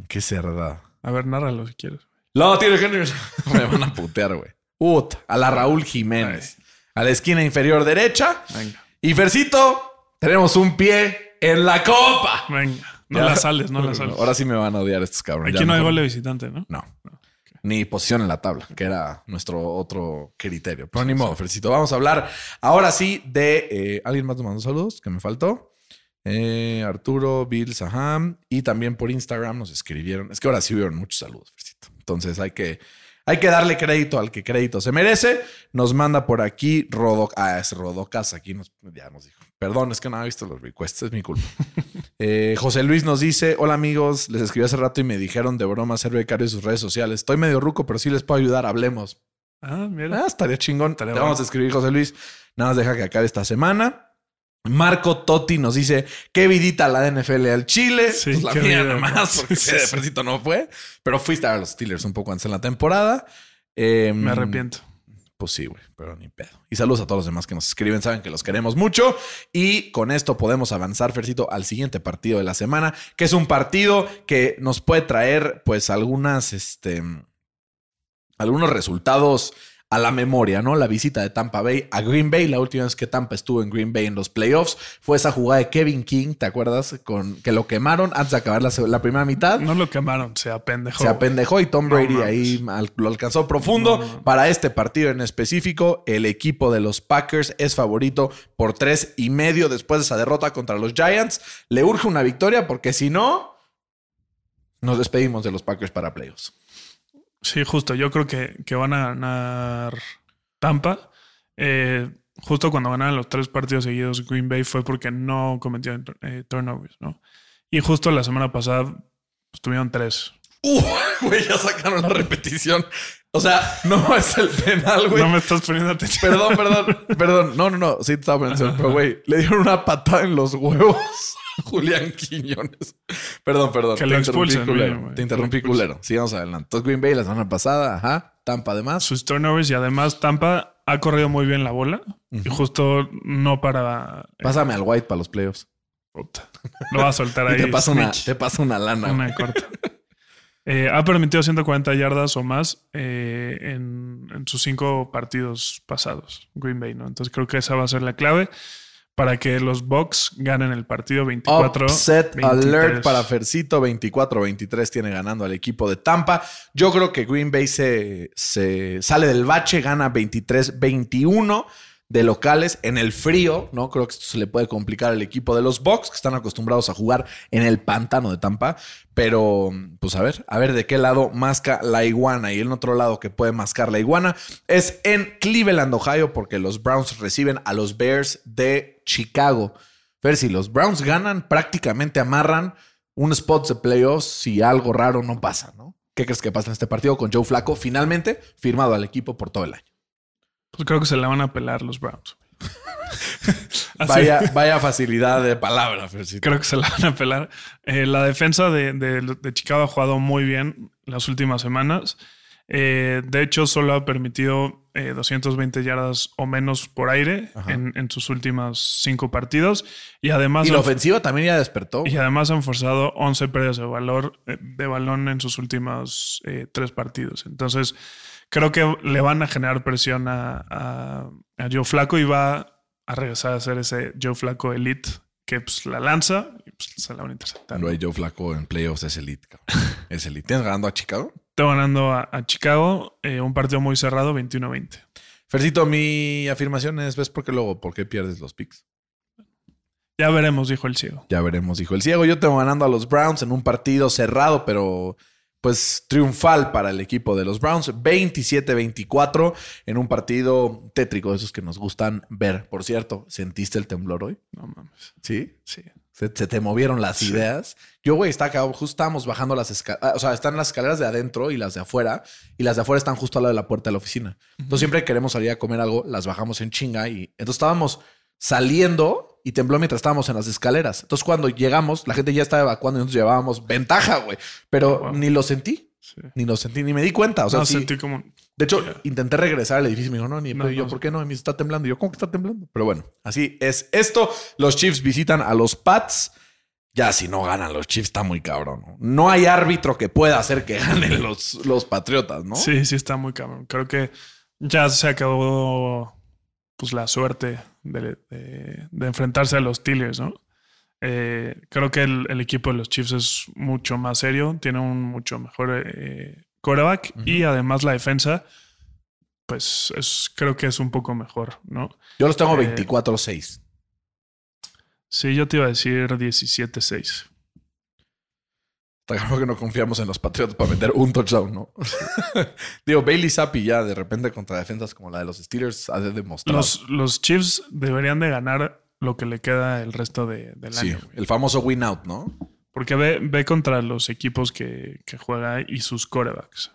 Qué 0.09 0.21
cerda. 0.21 0.83
A 1.03 1.11
ver, 1.11 1.25
nárralo 1.25 1.67
si 1.67 1.73
quieres. 1.73 2.01
No, 2.35 2.59
tiene 2.59 2.75
Henry. 2.75 3.11
Me 3.55 3.65
van 3.65 3.83
a 3.85 3.95
putear, 3.95 4.37
güey. 4.37 4.51
Puta, 4.81 5.19
a 5.29 5.37
la 5.37 5.51
Raúl 5.51 5.85
Jiménez. 5.85 6.57
A 6.95 7.05
la 7.05 7.11
esquina 7.11 7.45
inferior 7.45 7.85
derecha. 7.85 8.43
Venga. 8.55 8.83
Y 9.03 9.12
Fercito, 9.12 10.14
tenemos 10.19 10.57
un 10.57 10.75
pie 10.75 11.35
en 11.38 11.66
la 11.66 11.85
copa. 11.85 12.47
Venga. 12.49 12.83
No 13.11 13.19
Ya. 13.19 13.25
la 13.27 13.37
sales, 13.37 13.71
no 13.71 13.83
la 13.83 13.93
sales. 13.95 14.16
Ahora 14.19 14.33
sí 14.33 14.47
me 14.47 14.55
van 14.55 14.75
a 14.75 14.79
odiar 14.81 15.03
estos 15.03 15.23
cabrones. 15.23 15.53
Aquí 15.55 15.61
Ya 15.61 15.66
no 15.66 15.75
hay 15.75 15.83
gol 15.83 15.97
de 15.97 16.03
visitante, 16.03 16.51
¿no? 16.51 16.64
No. 16.71 16.83
Ni 17.62 17.85
posición 17.85 18.23
en 18.23 18.29
la 18.29 18.40
tabla, 18.40 18.66
que 18.75 18.85
era 18.85 19.23
nuestro 19.27 19.62
otro 19.75 20.33
criterio. 20.38 20.88
Pero 20.88 21.05
ni 21.05 21.12
modo, 21.12 21.37
Fercito. 21.37 21.69
Vamos 21.71 21.93
a 21.93 21.97
hablar 21.97 22.31
ahora 22.62 22.90
sí 22.90 23.23
de. 23.27 23.69
eh, 23.71 24.03
¿Alguien 24.07 24.25
más 24.25 24.37
nos 24.38 24.47
mandó 24.47 24.61
saludos? 24.62 25.03
Que 25.03 25.11
me 25.11 25.21
faltó. 25.21 25.75
Eh, 26.25 26.83
Arturo, 26.87 27.45
Bill, 27.45 27.75
Saham. 27.75 28.38
Y 28.49 28.62
también 28.62 28.97
por 28.97 29.11
Instagram 29.11 29.59
nos 29.59 29.71
escribieron. 29.71 30.33
Es 30.33 30.40
que 30.40 30.49
ahora 30.49 30.62
sí 30.62 30.73
hubieron 30.75 30.95
muchos 30.95 31.19
saludos, 31.19 31.53
Fercito. 31.55 31.88
Entonces 31.99 32.38
hay 32.38 32.53
que, 32.53 32.81
hay 33.31 33.38
que 33.38 33.47
darle 33.47 33.77
crédito 33.77 34.19
al 34.19 34.31
que 34.31 34.43
crédito 34.43 34.81
se 34.81 34.90
merece. 34.93 35.40
Nos 35.73 35.95
manda 35.95 36.27
por 36.27 36.40
aquí 36.40 36.88
Rodoc. 36.90 37.33
Ah, 37.37 37.59
es 37.59 37.73
Rodocas. 37.73 38.35
Aquí 38.35 38.55
nos, 38.55 38.73
ya 38.83 39.09
nos 39.11 39.25
dijo. 39.25 39.38
Perdón, 39.59 39.93
es 39.93 40.01
que 40.01 40.11
no 40.11 40.16
había 40.16 40.25
visto 40.27 40.47
los 40.47 40.61
requests. 40.61 41.03
Es 41.03 41.12
mi 41.12 41.23
culpa. 41.23 41.43
Eh, 42.23 42.55
José 42.59 42.83
Luis 42.83 43.03
nos 43.03 43.21
dice: 43.21 43.57
Hola 43.59 43.73
amigos, 43.73 44.29
les 44.29 44.43
escribí 44.43 44.66
hace 44.66 44.77
rato 44.77 45.01
y 45.01 45.05
me 45.05 45.16
dijeron 45.16 45.57
de 45.57 45.64
broma 45.64 45.97
ser 45.97 46.12
becario 46.12 46.45
en 46.45 46.51
sus 46.51 46.62
redes 46.62 46.79
sociales. 46.79 47.21
Estoy 47.21 47.38
medio 47.38 47.61
ruco, 47.61 47.87
pero 47.87 47.99
sí 47.99 48.11
les 48.11 48.23
puedo 48.23 48.38
ayudar. 48.38 48.66
Hablemos. 48.66 49.23
Ah, 49.62 49.88
mira. 49.90 50.25
Ah, 50.25 50.27
estaría 50.27 50.59
chingón. 50.59 50.90
Estaría 50.90 51.14
Te 51.14 51.19
bueno. 51.21 51.25
vamos 51.25 51.40
a 51.40 51.45
escribir, 51.45 51.73
José 51.73 51.90
Luis. 51.90 52.14
Nada 52.57 52.73
más 52.73 52.77
deja 52.77 52.95
que 52.95 53.05
acabe 53.05 53.25
esta 53.25 53.43
semana. 53.47 54.10
Marco 54.68 55.18
Totti 55.18 55.59
nos 55.59 55.75
dice: 55.75 56.05
Qué 56.33 56.46
vidita 56.49 56.88
la 56.88 57.11
NFL 57.11 57.46
al 57.49 57.66
Chile. 57.66 58.12
Sí, 58.12 58.33
pues 58.33 58.42
la 58.42 58.55
mía 58.55 58.83
vida, 58.83 58.94
nomás, 58.94 59.37
¿no? 59.37 59.40
porque 59.42 59.57
Sí, 59.57 59.77
sí. 59.79 60.11
No 60.25 60.38
fue. 60.40 60.68
Pero 61.03 61.18
fuiste 61.18 61.46
a 61.46 61.57
los 61.57 61.70
Steelers 61.70 62.05
un 62.05 62.12
poco 62.12 62.31
antes 62.33 62.44
en 62.44 62.51
la 62.51 62.61
temporada. 62.61 63.25
Eh, 63.75 64.12
Me 64.14 64.31
arrepiento. 64.33 64.79
pues 65.38 65.53
sí, 65.53 65.64
güey, 65.64 65.83
pero 65.96 66.14
ni 66.16 66.29
pedo. 66.29 66.51
Y 66.68 66.77
saludos 66.77 67.01
a 67.01 67.07
todos 67.07 67.20
los 67.20 67.25
demás 67.27 67.46
que 67.46 67.55
nos 67.55 67.66
escriben, 67.68 68.03
saben 68.03 68.20
que 68.20 68.29
los 68.29 68.42
queremos 68.42 68.77
mucho. 68.77 69.16
Y 69.53 69.90
con 69.92 70.11
esto 70.11 70.37
podemos 70.37 70.73
avanzar, 70.73 71.12
Fercito, 71.12 71.51
al 71.51 71.64
siguiente 71.64 71.99
partido 71.99 72.37
de 72.37 72.44
la 72.44 72.53
semana, 72.53 72.92
que 73.16 73.25
es 73.25 73.33
un 73.33 73.46
partido 73.46 74.07
que 74.27 74.57
nos 74.59 74.83
puede 74.83 75.01
traer, 75.03 75.62
pues, 75.64 75.88
algunas, 75.88 76.53
este, 76.53 77.03
algunos 78.37 78.68
resultados 78.68 79.55
a 79.92 79.98
la 79.98 80.12
memoria, 80.12 80.62
¿no? 80.62 80.76
La 80.76 80.87
visita 80.87 81.20
de 81.20 81.31
Tampa 81.31 81.62
Bay 81.62 81.88
a 81.90 82.00
Green 82.00 82.31
Bay, 82.31 82.46
la 82.46 82.61
última 82.61 82.85
vez 82.85 82.94
que 82.94 83.09
Tampa 83.09 83.35
estuvo 83.35 83.61
en 83.61 83.70
Green 83.70 83.92
Bay 83.92 84.07
en 84.07 84.14
los 84.14 84.29
playoffs, 84.29 84.79
fue 85.00 85.16
esa 85.16 85.33
jugada 85.33 85.59
de 85.59 85.68
Kevin 85.68 86.05
King, 86.05 86.35
¿te 86.35 86.46
acuerdas? 86.46 87.00
Con 87.03 87.35
que 87.42 87.50
lo 87.50 87.66
quemaron 87.66 88.12
antes 88.14 88.31
de 88.31 88.37
acabar 88.37 88.62
la, 88.62 88.70
la 88.87 89.03
primera 89.03 89.24
mitad. 89.24 89.59
No 89.59 89.74
lo 89.74 89.90
quemaron, 89.90 90.37
se 90.37 90.48
apendejó. 90.50 91.03
Se 91.03 91.09
apendejó 91.09 91.61
y 91.61 91.66
Tom 91.66 91.88
Brady 91.88 92.22
ahí 92.22 92.64
al- 92.68 92.92
lo 92.94 93.09
alcanzó 93.09 93.48
profundo. 93.48 93.98
No, 93.98 94.07
no. 94.07 94.22
Para 94.22 94.48
este 94.48 94.70
partido 94.70 95.11
en 95.11 95.20
específico, 95.20 96.05
el 96.07 96.24
equipo 96.24 96.70
de 96.72 96.79
los 96.79 97.00
Packers 97.00 97.57
es 97.59 97.74
favorito 97.74 98.31
por 98.57 98.74
tres 98.74 99.12
y 99.16 99.31
medio 99.31 99.68
después 99.68 99.98
de 100.00 100.05
esa 100.05 100.16
derrota 100.16 100.53
contra 100.53 100.79
los 100.79 100.92
Giants. 100.94 101.40
Le 101.68 101.83
urge 101.83 102.07
una 102.07 102.22
victoria 102.22 102.68
porque 102.68 102.92
si 102.92 103.11
no, 103.11 103.57
nos 104.83 104.98
despedimos 104.98 105.42
de 105.42 105.50
los 105.50 105.62
Packers 105.62 105.90
para 105.90 106.14
playoffs. 106.14 106.53
Sí, 107.42 107.64
justo. 107.64 107.94
Yo 107.94 108.11
creo 108.11 108.26
que, 108.26 108.62
que 108.66 108.74
van 108.74 108.92
a 108.92 109.09
ganar 109.09 109.98
Tampa. 110.59 111.11
Eh, 111.57 112.11
justo 112.42 112.70
cuando 112.70 112.90
ganaron 112.90 113.16
los 113.16 113.29
tres 113.29 113.48
partidos 113.48 113.85
seguidos 113.85 114.26
Green 114.26 114.48
Bay 114.48 114.64
fue 114.64 114.83
porque 114.83 115.11
no 115.11 115.59
cometió 115.61 115.98
eh, 116.22 116.44
turnovers, 116.48 116.96
¿no? 117.00 117.20
Y 117.70 117.81
justo 117.81 118.11
la 118.11 118.24
semana 118.24 118.50
pasada 118.50 118.85
pues, 118.85 119.61
tuvieron 119.61 119.90
tres. 119.90 120.33
Uh, 120.62 120.83
güey, 121.22 121.46
ya 121.46 121.57
sacaron 121.57 122.03
la 122.03 122.09
repetición. 122.09 122.85
O 123.33 123.40
sea, 123.40 123.62
no 123.85 124.16
es 124.16 124.37
el 124.38 124.48
penal, 124.48 125.09
güey. 125.09 125.22
No 125.22 125.31
me 125.31 125.38
estás 125.38 125.62
poniendo 125.62 125.92
atención. 125.92 126.33
Perdón, 126.33 126.57
perdón, 126.57 127.07
perdón. 127.16 127.57
No, 127.57 127.70
no, 127.70 127.79
no. 127.79 127.98
Sí, 128.00 128.14
te 128.14 128.20
estaba 128.20 128.48
pensando. 128.48 128.76
Pero, 128.76 128.92
güey, 128.92 129.22
le 129.26 129.38
dieron 129.38 129.61
una 129.61 129.85
patada 129.85 130.22
en 130.22 130.35
los 130.35 130.55
huevos 130.55 130.96
Julián 131.64 132.12
Quiñones. 132.12 132.96
Perdón, 133.44 133.73
perdón. 133.73 133.96
Que 133.96 134.05
te 134.05 134.07
lo 134.11 134.18
interrumpí 134.18 134.51
expulsen, 134.53 134.66
culero. 134.66 135.12
Te 135.14 135.23
interrumpí 135.23 135.62
culero. 135.62 135.99
Sigamos 136.03 136.33
adelante. 136.35 136.64
Entonces, 136.66 136.85
Green 136.87 137.01
Bay 137.01 137.14
la 137.14 137.23
semana 137.25 137.49
pasada, 137.49 137.96
ajá. 137.96 138.40
Tampa 138.44 138.73
además. 138.73 139.05
Sus 139.05 139.25
turnovers 139.25 139.70
y 139.70 139.75
además 139.75 140.20
Tampa 140.20 140.83
ha 140.87 141.01
corrido 141.01 141.29
muy 141.29 141.46
bien 141.46 141.62
la 141.64 141.70
bola. 141.70 142.01
Y 142.31 142.49
justo 142.49 143.09
no 143.25 143.61
para. 143.61 144.27
eh, 144.38 144.42
Pásame 144.42 144.75
al 144.75 144.83
White 144.83 145.07
para 145.07 145.18
los 145.18 145.29
playoffs. 145.29 145.68
puta. 146.12 146.49
Lo 146.92 147.01
va 147.01 147.09
a 147.09 147.12
soltar 147.12 147.46
ahí. 147.49 147.57
te 147.59 147.66
pasa 147.68 147.90
una, 147.92 148.11
te 148.11 148.35
pasa 148.35 148.62
una 148.62 148.79
lana. 148.79 149.12
Una 149.12 149.35
corta. 149.35 149.62
Eh, 150.66 150.90
ha 150.92 151.03
permitido 151.05 151.42
140 151.42 151.94
yardas 151.94 152.37
o 152.37 152.42
más 152.44 152.87
eh, 152.92 153.57
en, 153.62 154.29
en 154.33 154.46
sus 154.46 154.62
cinco 154.62 155.11
partidos 155.11 155.83
pasados, 155.87 156.49
Green 156.55 156.79
Bay, 156.79 156.94
¿no? 156.94 157.07
Entonces 157.09 157.33
creo 157.33 157.46
que 157.46 157.57
esa 157.57 157.75
va 157.77 157.85
a 157.85 157.88
ser 157.88 158.03
la 158.03 158.12
clave 158.14 158.51
para 159.14 159.38
que 159.38 159.61
los 159.61 159.87
Bucks 159.87 160.33
ganen 160.37 160.73
el 160.73 160.87
partido 160.87 161.27
24. 161.27 161.87
Upset 161.87 162.35
23. 162.35 162.75
alert 162.75 163.05
para 163.05 163.23
Fercito. 163.23 163.81
24-23 163.81 164.90
tiene 164.90 165.11
ganando 165.11 165.44
al 165.44 165.53
equipo 165.53 165.88
de 165.88 165.96
Tampa. 165.96 166.42
Yo 166.73 166.90
creo 166.90 167.12
que 167.12 167.25
Green 167.25 167.51
Bay 167.51 167.66
se, 167.66 168.31
se 168.35 169.03
sale 169.03 169.27
del 169.27 169.44
bache, 169.44 169.81
gana 169.81 170.12
23-21 170.12 171.66
de 172.11 172.25
locales 172.25 172.81
en 172.83 172.99
el 172.99 173.12
frío, 173.12 173.70
¿no? 173.73 173.88
Creo 173.88 174.07
que 174.07 174.14
esto 174.14 174.27
se 174.27 174.37
le 174.37 174.49
puede 174.49 174.66
complicar 174.66 175.12
al 175.12 175.23
equipo 175.23 175.55
de 175.55 175.62
los 175.62 175.81
Bucks, 175.81 176.11
que 176.11 176.16
están 176.16 176.35
acostumbrados 176.35 176.90
a 176.90 176.94
jugar 176.94 177.25
en 177.53 177.62
el 177.62 177.81
pantano 177.81 178.33
de 178.33 178.38
Tampa. 178.38 178.77
Pero, 179.14 179.70
pues 180.01 180.16
a 180.16 180.23
ver, 180.23 180.44
a 180.49 180.59
ver 180.59 180.73
de 180.73 180.87
qué 180.87 180.99
lado 180.99 181.31
masca 181.31 181.79
la 181.83 182.05
iguana. 182.05 182.53
Y 182.53 182.59
el 182.59 182.73
otro 182.73 182.94
lado 182.94 183.20
que 183.20 183.31
puede 183.31 183.53
mascar 183.53 183.92
la 183.92 184.01
iguana 184.01 184.35
es 184.66 185.01
en 185.05 185.37
Cleveland, 185.40 185.94
Ohio, 185.94 186.33
porque 186.33 186.59
los 186.59 186.83
Browns 186.83 187.18
reciben 187.18 187.61
a 187.64 187.73
los 187.75 187.96
Bears 187.96 188.40
de 188.44 189.03
Chicago. 189.07 189.75
Ver 190.20 190.37
si 190.37 190.49
los 190.49 190.73
Browns 190.73 191.03
ganan, 191.03 191.49
prácticamente 191.49 192.18
amarran 192.18 192.75
un 193.14 193.31
spot 193.31 193.68
de 193.68 193.75
playoffs 193.77 194.27
si 194.27 194.62
algo 194.62 194.92
raro 194.92 195.23
no 195.23 195.40
pasa, 195.40 195.75
¿no? 195.77 195.96
¿Qué 196.14 196.25
crees 196.25 196.42
que 196.42 196.51
pasa 196.51 196.70
en 196.70 196.73
este 196.73 196.88
partido 196.88 197.16
con 197.16 197.31
Joe 197.33 197.44
Flaco? 197.44 197.77
Finalmente 197.77 198.40
firmado 198.59 198.94
al 198.94 199.05
equipo 199.05 199.37
por 199.37 199.51
todo 199.51 199.64
el 199.64 199.75
año. 199.75 199.89
Pues 200.71 200.85
creo 200.87 201.01
que 201.01 201.07
se 201.07 201.17
la 201.17 201.29
van 201.29 201.41
a 201.41 201.53
pelar 201.53 201.83
los 201.83 201.99
Browns. 202.01 202.37
Vaya, 204.07 204.41
vaya 204.55 204.79
facilidad 204.81 205.43
de 205.43 205.57
palabra, 205.57 206.09
Fercito. 206.09 206.41
Creo 206.41 206.59
que 206.59 206.65
se 206.65 206.77
la 206.77 206.89
van 206.89 207.05
a 207.07 207.15
pelar. 207.15 207.51
Eh, 207.85 208.07
la 208.07 208.25
defensa 208.25 208.71
de, 208.71 208.93
de- 208.95 209.21
de 209.41 209.53
Chicago 209.53 209.83
ha 209.83 209.87
jugado 209.87 210.19
muy 210.19 210.45
bien 210.45 210.91
las 211.05 211.29
últimas 211.29 211.61
semanas. 211.61 212.17
Eh, 212.69 213.23
de 213.27 213.43
hecho, 213.43 213.67
solo 213.67 213.95
ha 213.95 214.05
permitido 214.05 214.87
eh, 214.95 215.13
220 215.15 215.83
yardas 215.83 216.31
o 216.39 216.47
menos 216.47 216.89
por 216.89 217.11
aire 217.11 217.51
en, 217.67 217.93
en 217.97 218.11
sus 218.11 218.31
últimos 218.31 219.01
cinco 219.03 219.31
partidos. 219.31 219.85
Y 220.23 220.31
además, 220.31 220.67
Y 220.69 220.71
la 220.71 220.79
ofensiva 220.79 221.21
también 221.21 221.49
ya 221.49 221.59
despertó. 221.59 222.05
y 222.07 222.17
además 222.17 222.51
han 222.51 222.63
forzado 222.63 223.11
11 223.17 223.49
pérdidas 223.49 223.77
de, 223.79 223.85
valor, 223.85 224.39
eh, 224.47 224.57
de 224.61 224.87
balón 224.87 225.29
en 225.29 225.41
sus 225.41 225.59
últimos 225.59 226.41
eh, 226.47 226.67
tres 226.73 226.93
partidos. 226.93 227.45
Entonces, 227.45 227.95
creo 228.51 228.71
que 228.73 228.97
le 229.03 229.21
van 229.21 229.43
a 229.43 229.47
generar 229.47 229.83
presión 229.85 230.29
a, 230.29 230.65
a- 230.71 231.31
a 231.59 231.69
Joe 231.71 231.85
Flaco 231.85 232.19
y 232.19 232.25
va 232.25 232.77
a 233.07 233.15
regresar 233.15 233.55
a 233.55 233.61
ser 233.61 233.79
ese 233.79 234.13
Joe 234.23 234.35
Flaco 234.35 234.73
elite 234.73 235.09
que 235.47 235.61
pues, 235.61 235.85
la 235.87 235.99
lanza 236.01 236.51
y 236.67 236.71
pues, 236.71 236.93
se 236.97 237.13
la 237.15 237.23
van 237.23 237.31
a 237.31 237.33
interceptar. 237.33 237.81
No 237.81 237.89
hay 237.89 237.99
Joe 238.01 238.13
Flaco 238.13 238.55
en 238.55 238.67
playoffs, 238.67 239.03
es 239.03 239.17
elite, 239.17 239.49
cabrón. 239.49 239.67
Es 240.11 240.27
elite. 240.27 240.47
¿Tienes 240.49 240.65
ganando 240.65 240.89
a 240.89 240.95
Chicago? 240.95 241.33
Está 241.51 241.65
ganando 241.65 242.13
a, 242.13 242.29
a 242.33 242.45
Chicago 242.47 243.19
eh, 243.23 243.41
un 243.41 243.55
partido 243.55 243.81
muy 243.81 243.97
cerrado, 243.97 244.35
21-20. 244.35 244.99
Fercito, 245.49 245.87
mi 245.87 246.49
afirmación 246.49 246.99
es, 247.01 247.17
¿ves 247.17 247.31
por 247.31 247.45
qué 247.45 247.51
luego? 247.53 247.81
¿Por 247.81 247.93
qué 247.95 248.07
pierdes 248.07 248.41
los 248.41 248.55
picks? 248.55 248.85
Ya 250.19 250.31
veremos, 250.31 250.69
dijo 250.69 250.87
el 250.87 250.97
ciego. 250.97 251.27
Ya 251.31 251.41
veremos, 251.41 251.79
dijo 251.79 251.95
el 251.95 252.03
ciego. 252.03 252.25
Yo 252.25 252.39
tengo 252.39 252.59
ganando 252.59 252.85
a 252.85 252.89
los 252.89 253.09
Browns 253.09 253.43
en 253.43 253.53
un 253.53 253.63
partido 253.63 254.11
cerrado, 254.11 254.65
pero 254.67 255.17
pues 255.61 256.05
triunfal 256.09 256.73
para 256.73 256.90
el 256.90 257.01
equipo 257.01 257.37
de 257.37 257.44
los 257.44 257.61
Browns. 257.61 257.92
27-24 257.92 259.55
en 259.87 259.99
un 259.99 260.09
partido 260.09 260.90
tétrico, 260.94 261.31
de 261.31 261.37
esos 261.37 261.53
que 261.53 261.62
nos 261.62 261.79
gustan 261.79 262.27
ver. 262.31 262.68
Por 262.68 262.85
cierto, 262.85 263.27
¿sentiste 263.29 263.79
el 263.79 263.87
temblor 263.87 264.25
hoy? 264.25 264.38
No 264.53 264.66
mames. 264.66 265.14
Sí. 265.23 265.57
Sí. 265.64 265.83
Se, 266.12 266.27
se 266.35 266.46
te 266.46 266.61
movieron 266.61 267.01
las 267.01 267.18
Sí. 267.18 267.29
ideas. 267.31 267.77
Yo, 268.03 268.14
güey, 268.14 268.29
está 268.31 268.46
acá, 268.46 268.62
justo 268.64 268.85
estábamos 268.85 269.25
bajando 269.27 269.55
las 269.55 269.70
escaleras. 269.70 270.12
O 270.16 270.18
sea, 270.18 270.35
están 270.35 270.57
las 270.57 270.68
escaleras 270.68 270.99
de 270.99 271.07
adentro 271.07 271.51
y 271.51 271.57
las 271.57 271.75
de 271.75 271.81
afuera. 271.81 272.23
Y 272.59 272.62
las 272.62 272.77
de 272.77 272.83
afuera 272.83 272.99
están 272.99 273.16
justo 273.16 273.38
al 273.38 273.44
lado 273.44 273.55
de 273.55 273.61
la 273.61 273.66
puerta 273.66 273.88
de 273.88 273.92
la 273.92 273.99
oficina. 273.99 274.37
Entonces, 274.59 274.81
siempre 274.81 275.01
que 275.01 275.07
queremos 275.07 275.33
salir 275.33 275.51
a 275.51 275.59
comer 275.59 275.81
algo, 275.81 276.05
las 276.07 276.27
bajamos 276.27 276.61
en 276.61 276.70
chinga. 276.70 277.09
Y 277.09 277.33
entonces 277.38 277.55
estábamos 277.57 278.01
saliendo 278.38 279.30
y 279.44 279.53
tembló 279.53 279.79
mientras 279.79 279.98
estábamos 279.98 280.29
en 280.29 280.37
las 280.37 280.46
escaleras. 280.46 281.03
Entonces, 281.03 281.24
cuando 281.24 281.48
llegamos, 281.48 282.07
la 282.07 282.14
gente 282.14 282.33
ya 282.33 282.42
estaba 282.42 282.62
evacuando 282.62 282.98
y 282.98 283.03
nosotros 283.03 283.14
llevábamos 283.14 283.66
ventaja, 283.66 284.18
güey. 284.18 284.37
Pero 284.70 284.98
Wow. 285.00 285.12
ni 285.14 285.31
lo 285.31 285.42
sentí. 285.42 285.90
sí. 286.00 286.20
Ni 286.35 286.44
lo 286.44 286.57
sentí, 286.57 286.83
ni 286.83 286.92
me 286.94 287.03
di 287.03 287.12
cuenta. 287.12 287.46
O 287.46 287.50
sea, 287.50 287.61
no, 287.61 287.66
sí. 287.66 287.74
sentí 287.74 287.96
como... 287.96 288.22
De 288.57 288.64
hecho, 288.64 288.85
intenté 289.05 289.37
regresar 289.38 289.79
al 289.79 289.87
edificio 289.87 290.09
y 290.09 290.12
me 290.12 290.18
dijo, 290.18 290.29
no, 290.29 290.40
ni 290.40 290.53
No, 290.53 290.64
pero 290.64 290.74
yo, 290.74 290.83
no. 290.85 290.88
¿por 290.90 291.00
qué 291.00 291.11
no? 291.11 291.20
Y 291.22 291.24
me 291.24 291.31
dice, 291.31 291.40
está 291.40 291.57
temblando. 291.57 291.87
Y 291.87 291.90
yo, 291.90 291.98
¿cómo 291.98 292.12
que 292.12 292.16
está 292.16 292.31
temblando? 292.31 292.66
Pero 292.72 292.85
bueno, 292.85 293.05
así 293.24 293.57
es 293.61 293.88
esto. 293.92 294.31
Los 294.59 294.76
Chiefs 294.76 295.03
visitan 295.03 295.40
a 295.40 295.55
los 295.55 295.76
Pats. 295.76 296.33
Ya 296.92 297.12
si 297.12 297.29
no 297.29 297.42
ganan 297.44 297.72
los 297.72 297.87
Chiefs 297.87 298.09
está 298.09 298.22
muy 298.24 298.40
cabrón. 298.40 298.83
No, 298.87 298.96
No 298.98 299.31
hay 299.31 299.46
árbitro 299.46 299.96
que 299.96 300.09
pueda 300.09 300.38
hacer 300.38 300.64
que 300.64 300.79
ganen 300.79 301.22
los, 301.22 301.64
los 301.64 301.85
Patriotas, 301.85 302.44
¿no? 302.44 302.57
Sí, 302.57 302.85
sí 302.85 302.96
está 302.96 303.16
muy 303.16 303.33
cabrón. 303.33 303.64
Creo 303.66 303.87
que 303.87 304.11
ya 304.59 304.88
se 304.90 305.09
acabó 305.09 306.20
pues 306.81 306.95
la 306.95 307.07
suerte 307.07 307.59
de, 307.83 308.16
de- 308.31 308.88
de 308.90 309.07
enfrentarse 309.07 309.57
a 309.57 309.61
los 309.61 309.77
Steelers, 309.77 310.19
¿no? 310.19 310.33
Eh, 311.03 311.61
creo 311.69 311.90
que 311.90 312.03
el, 312.05 312.27
el 312.31 312.40
equipo 312.40 312.71
de 312.73 312.79
los 312.79 312.88
Chiefs 312.88 313.12
es 313.12 313.45
mucho 313.55 313.99
más 313.99 314.19
serio, 314.19 314.59
tiene 314.61 314.79
un 314.81 315.03
mucho 315.03 315.38
mejor 315.38 315.83
eh, 315.87 316.45
quarterback 316.62 317.12
y 317.27 317.43
además 317.43 317.83
la 317.85 317.93
defensa, 317.93 318.45
pues 319.47 319.93
es, 319.97 320.31
creo 320.35 320.57
que 320.57 320.66
es 320.69 320.81
un 320.81 320.90
poco 320.90 321.14
mejor, 321.14 321.59
¿no? 321.64 321.90
Yo 322.19 322.27
los 322.27 322.37
tengo 322.37 322.59
Eh, 322.61 322.75
24-6. 322.87 323.61
Sí, 325.09 325.35
yo 325.35 325.49
te 325.49 325.57
iba 325.59 325.66
a 325.66 325.71
decir 325.71 326.07
17-6. 326.16 327.27
Está 329.14 329.27
claro 329.27 329.40
que 329.40 329.46
no 329.46 329.57
confiamos 329.57 329.99
en 329.99 330.07
los 330.07 330.18
Patriotas 330.18 330.55
para 330.55 330.70
meter 330.70 330.92
un 330.94 331.12
touchdown, 331.12 331.53
¿no? 331.53 331.73
Digo, 332.87 333.03
Bailey 333.03 333.31
Zappi 333.31 333.64
ya 333.64 333.83
de 333.83 333.94
repente 333.94 334.31
contra 334.31 334.59
defensas 334.59 334.94
como 334.94 335.11
la 335.11 335.18
de 335.20 335.25
los 335.25 335.38
Steelers 335.38 335.90
ha 335.90 336.01
de 336.01 336.12
demostrar. 336.12 336.55
Los, 336.55 336.88
los 336.88 337.20
Chiefs 337.20 337.62
deberían 337.70 338.20
de 338.20 338.31
ganar 338.31 338.85
lo 339.01 339.16
que 339.16 339.27
le 339.27 339.40
queda 339.40 339.83
el 339.83 339.92
resto 339.92 340.27
de- 340.27 340.53
del 340.57 340.75
sí, 340.75 340.90
año. 340.90 341.01
güey. 341.03 341.16
el 341.18 341.27
famoso 341.27 341.61
win 341.61 341.83
out, 341.83 342.05
¿no? 342.05 342.33
Porque 342.73 342.94
ve, 342.94 343.18
ve 343.20 343.44
contra 343.44 343.83
los 343.83 344.09
equipos 344.11 344.53
que, 344.53 345.01
que 345.07 345.18
juega 345.18 345.61
y 345.66 345.81
sus 345.81 346.07
corebacks. 346.07 346.70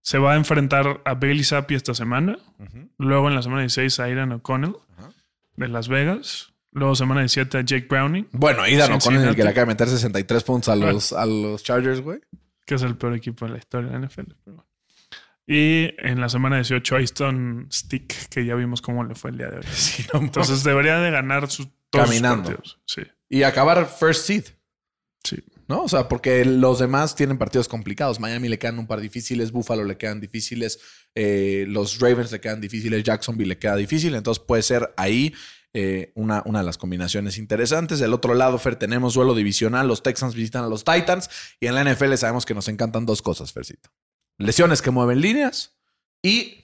Se 0.00 0.18
va 0.18 0.32
a 0.32 0.36
enfrentar 0.36 1.02
a 1.04 1.14
Bailey 1.14 1.44
Zappi 1.44 1.74
esta 1.74 1.94
semana. 1.94 2.38
Luego 2.98 3.28
en 3.28 3.34
la 3.34 3.42
semana 3.42 3.60
16 3.62 4.00
a 4.00 4.04
Aidan 4.04 4.32
O'Connell 4.32 4.76
de 5.56 5.68
Las 5.68 5.88
Vegas. 5.88 6.53
Luego 6.74 6.94
semana 6.96 7.20
17 7.20 7.58
a 7.58 7.60
Jake 7.62 7.86
Browning, 7.88 8.28
Bueno, 8.32 8.62
Aidan 8.62 8.92
O'Connell, 8.92 9.28
el 9.28 9.36
que 9.36 9.44
le 9.44 9.50
acaba 9.50 9.62
de 9.66 9.72
meter 9.74 9.88
63 9.88 10.42
puntos 10.44 10.68
a 10.68 10.76
los, 10.76 11.12
a 11.12 11.24
los 11.24 11.62
Chargers, 11.62 12.00
güey. 12.00 12.20
que 12.66 12.74
es 12.74 12.82
el 12.82 12.96
peor 12.96 13.14
equipo 13.14 13.46
de 13.46 13.52
la 13.52 13.58
historia 13.58 13.90
de 13.90 13.98
la 13.98 14.06
NFL. 14.06 14.32
pero 14.44 14.56
bueno. 14.56 14.68
Y 15.46 15.90
en 15.98 16.20
la 16.20 16.28
semana 16.28 16.56
18 16.56 16.96
a 16.96 17.00
Easton 17.00 17.68
Stick, 17.70 18.28
que 18.28 18.44
ya 18.44 18.54
vimos 18.54 18.80
cómo 18.82 19.04
le 19.04 19.14
fue 19.14 19.30
el 19.30 19.38
día 19.38 19.48
de 19.48 19.58
hoy. 19.58 19.64
Sí, 19.72 20.04
no, 20.12 20.20
Entonces 20.20 20.64
debería 20.64 20.98
de 20.98 21.10
ganar 21.10 21.48
sus, 21.50 21.68
todos 21.90 22.06
sus 22.08 22.14
Caminando. 22.20 22.44
partidos. 22.50 22.80
Sí, 22.86 23.02
y 23.28 23.42
acabar 23.42 23.86
first 23.86 24.26
seed, 24.26 24.44
sí. 25.22 25.36
¿No? 25.68 25.84
O 25.84 25.88
sea, 25.88 26.08
porque 26.08 26.44
los 26.44 26.78
demás 26.78 27.14
tienen 27.14 27.38
partidos 27.38 27.68
complicados. 27.68 28.20
Miami 28.20 28.48
le 28.48 28.58
quedan 28.58 28.78
un 28.78 28.86
par 28.86 29.00
difíciles, 29.00 29.52
Buffalo 29.52 29.84
le 29.84 29.96
quedan 29.96 30.20
difíciles, 30.20 30.78
eh, 31.14 31.64
los 31.68 32.00
Ravens 32.00 32.32
le 32.32 32.40
quedan 32.40 32.60
difíciles, 32.60 33.02
Jacksonville 33.02 33.48
le 33.48 33.58
queda 33.58 33.76
difícil. 33.76 34.14
Entonces 34.14 34.42
puede 34.44 34.62
ser 34.62 34.92
ahí 34.96 35.34
eh, 35.72 36.12
una, 36.14 36.42
una 36.46 36.60
de 36.60 36.64
las 36.64 36.78
combinaciones 36.78 37.38
interesantes. 37.38 37.98
Del 37.98 38.14
otro 38.14 38.34
lado, 38.34 38.58
Fer, 38.58 38.76
tenemos 38.76 39.14
duelo 39.14 39.34
divisional. 39.34 39.88
Los 39.88 40.02
Texans 40.02 40.34
visitan 40.34 40.64
a 40.64 40.68
los 40.68 40.84
Titans. 40.84 41.28
Y 41.60 41.66
en 41.66 41.74
la 41.74 41.84
NFL 41.84 42.14
sabemos 42.14 42.46
que 42.46 42.54
nos 42.54 42.68
encantan 42.68 43.06
dos 43.06 43.22
cosas, 43.22 43.52
Fercito. 43.52 43.90
Lesiones 44.38 44.82
que 44.82 44.90
mueven 44.90 45.20
líneas 45.20 45.76
y 46.22 46.63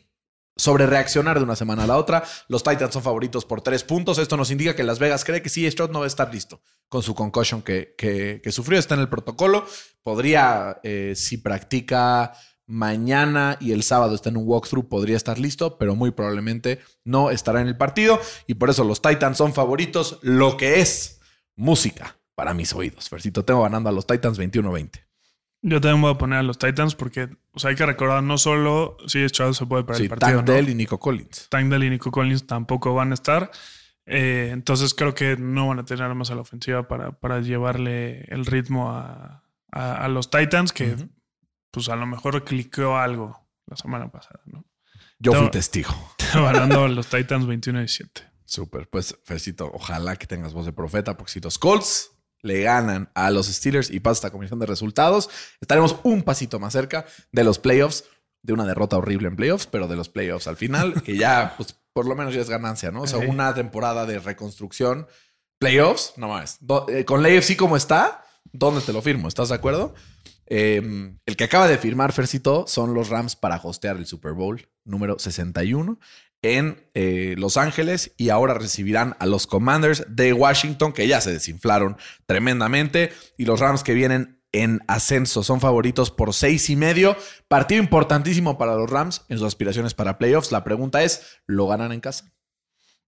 sobre 0.61 0.87
reaccionar 0.87 1.39
de 1.39 1.45
una 1.45 1.57
semana 1.57 1.85
a 1.85 1.87
la 1.87 1.97
otra. 1.97 2.23
Los 2.49 2.63
Titans 2.63 2.93
son 2.93 3.03
favoritos 3.03 3.45
por 3.45 3.63
tres 3.63 3.83
puntos. 3.83 4.19
Esto 4.19 4.37
nos 4.37 4.51
indica 4.51 4.77
que 4.77 4.83
Las 4.85 4.99
Vegas 4.99 5.25
cree 5.25 5.43
que 5.43 5.49
sí, 5.49 5.69
Stroud 5.71 5.91
no 5.91 6.01
va 6.01 6.05
a 6.05 6.09
estar 6.09 6.33
listo 6.33 6.61
con 6.89 7.03
su 7.03 7.15
concussion 7.15 7.63
que, 7.63 7.95
que- 7.97 8.43
sufrió. 8.53 8.79
Está 8.79 8.95
en 8.95 9.01
el 9.01 9.09
protocolo. 9.09 9.65
Podría, 10.03 10.81
eh, 10.83 11.15
si 11.17 11.39
practica 11.39 12.33
mañana 12.67 13.57
y 13.61 13.73
el 13.73 13.83
sábado 13.83 14.15
está 14.15 14.29
en 14.29 14.37
un 14.37 14.45
walkthrough, 14.47 14.89
podría 14.89 15.17
estar 15.17 15.39
listo, 15.39 15.77
pero 15.79 15.95
muy 15.97 16.11
probablemente 16.13 16.79
no 17.05 17.31
estará 17.31 17.61
en 17.61 17.69
el 17.69 17.77
partido. 17.77 18.21
Y 18.47 18.55
por 18.55 18.71
eso 18.71 18.85
los 18.85 19.03
Titans 19.03 19.39
son 19.39 19.53
favoritos, 19.55 20.19
lo 20.23 20.57
que 20.57 20.81
es 20.81 21.21
música 21.57 22.17
para 22.35 22.55
mis 22.55 22.73
oídos. 22.75 23.09
Fercito, 23.09 23.45
tengo 23.45 23.63
ganando 23.63 23.89
a 23.89 23.93
los 23.93 24.07
Titans 24.07 24.39
21-20. 24.39 25.05
Yo 25.63 25.81
también 25.81 26.01
voy 26.01 26.13
a 26.13 26.19
poner 26.19 26.39
a 26.39 26.43
los 26.43 26.59
Titans 26.59 26.95
porque 26.95 27.29
o 27.53 27.59
sea, 27.59 27.71
hay 27.71 27.77
que 27.77 27.85
recordar, 27.85 28.23
no 28.23 28.39
solo 28.39 28.97
si 29.07 29.29
Stroud 29.29 29.55
se 29.55 29.67
puede 29.67 29.85
para 29.85 29.99
Sí, 29.99 30.05
el 30.05 30.09
partido. 30.09 30.39
Tank 30.39 30.49
¿no? 30.49 30.55
Dell 30.55 30.69
y 30.69 30.75
Nico 30.75 30.99
Collins. 30.99 31.49
Tank 31.51 31.69
Dell 31.69 31.85
y 31.85 31.91
Nico 31.91 32.11
Collins 32.11 32.47
tampoco 32.47 32.95
van 32.95 33.11
a 33.11 33.15
estar. 33.15 33.51
Eh, 34.07 34.51
entonces 34.53 34.95
creo 34.95 35.15
que 35.15 35.37
no 35.37 35.69
van 35.69 35.81
a 35.81 35.85
tener 35.85 36.05
armas 36.05 36.31
a 36.31 36.35
la 36.35 36.41
ofensiva 36.41 36.89
para, 36.89 37.13
para 37.13 37.41
llevarle 37.41 38.23
el 38.29 38.47
ritmo 38.47 38.91
a, 38.91 39.45
a, 39.71 40.09
los 40.09 40.31
Titans, 40.31 40.73
que 40.73 40.97
pues 41.71 41.89
a 41.89 41.97
lo 41.97 42.07
mejor 42.07 42.43
cliqueó 42.45 42.97
algo 42.97 43.47
la 43.67 43.77
semana 43.77 44.11
pasada, 44.11 44.41
¿no? 44.47 44.65
Yo 45.19 45.35
fui 45.35 45.51
testigo. 45.51 45.93
Ganando 46.35 46.89
los 46.89 47.09
Titans 47.09 47.47
21 47.47 47.81
17. 47.81 48.23
Súper, 48.45 48.89
pues 48.89 49.17
felicito. 49.25 49.71
Ojalá 49.73 50.17
que 50.17 50.27
tengas 50.27 50.55
voz 50.55 50.67
de 50.67 50.73
profeta, 50.73 51.17
porque 51.17 51.33
si 51.33 51.41
los 51.41 51.59
Colts 51.59 52.13
le 52.43 52.63
ganan 52.63 53.11
a 53.15 53.31
los 53.31 53.47
Steelers 53.47 53.91
y 53.91 54.01
pasa 54.01 54.19
esta 54.19 54.31
comisión 54.31 54.59
de 54.59 54.67
resultados, 54.67 55.31
estaremos 55.61 55.97
un 56.03 56.23
pasito 56.23 56.59
más 56.59 56.73
cerca 56.73 57.07
de 57.33 57.45
los 57.45 57.59
playoffs, 57.59 58.05
de 58.43 58.53
una 58.53 58.65
derrota 58.65 58.97
horrible 58.97 59.29
en 59.29 59.37
playoffs, 59.37 59.67
pero 59.67 59.89
de 59.89 59.97
los 59.97 60.09
playoffs 60.09 60.47
al 60.47 60.57
final, 60.57 61.03
que 61.05 61.17
ya, 61.17 61.55
pues 61.57 61.77
por 61.93 62.07
lo 62.07 62.15
menos 62.15 62.35
ya 62.35 62.41
es 62.41 62.49
ganancia, 62.49 62.91
¿no? 62.91 63.03
O 63.03 63.07
sea, 63.07 63.19
una 63.19 63.53
temporada 63.55 64.07
de 64.07 64.19
reconstrucción, 64.19 65.07
playoffs, 65.59 66.15
no 66.17 66.29
más. 66.29 66.59
Eh, 66.89 67.05
con 67.05 67.23
la 67.23 67.29
AFC 67.29 67.57
como 67.57 67.77
está, 67.77 68.25
¿dónde 68.53 68.81
te 68.81 68.93
lo 68.93 69.03
firmo? 69.03 69.29
¿Estás 69.29 69.51
de 69.51 69.57
acuerdo? 69.57 69.95
Em, 70.47 71.19
el 71.27 71.37
que 71.37 71.45
acaba 71.45 71.69
de 71.69 71.79
firmar 71.79 72.13
Fercito 72.13 72.65
son 72.67 72.93
los 72.93 73.09
Rams 73.09 73.37
para 73.37 73.61
hostear 73.63 73.97
el 73.97 74.07
Super 74.07 74.33
Bowl 74.33 74.69
número 74.85 75.19
61 75.19 76.01
en 76.43 76.89
eh, 76.95 77.35
Los 77.39 77.57
Ángeles 77.57 78.15
y 78.17 78.31
ahora 78.31 78.55
recibirán 78.55 79.17
a 79.19 79.27
los 79.27 79.47
Commanders 79.47 80.05
de 80.09 80.33
Washington 80.33 80.93
que 80.93 81.07
ya 81.07 81.21
se 81.21 81.33
desinflaron 81.33 81.97
tremendamente 82.27 83.13
y 83.37 83.45
los 83.45 83.61
Rams 83.61 83.83
que 83.83 83.95
vienen 83.95 84.41
en 84.53 84.81
ascenso 84.89 85.43
son 85.43 85.61
favoritos 85.61 86.11
por 86.11 86.35
seis 86.35 86.71
y 86.71 86.77
medio. 86.77 87.17
Partido 87.49 87.83
importantísimo 87.83 88.59
para 88.59 88.75
los 88.75 88.91
Rams 88.91 89.25
en 89.29 89.39
sus 89.39 89.47
aspiraciones 89.47 89.95
para 89.95 90.19
playoffs. 90.19 90.51
La 90.51 90.65
pregunta 90.65 91.03
es, 91.03 91.41
¿lo 91.47 91.69
ganan 91.69 91.93
en 91.93 92.01
casa? 92.01 92.33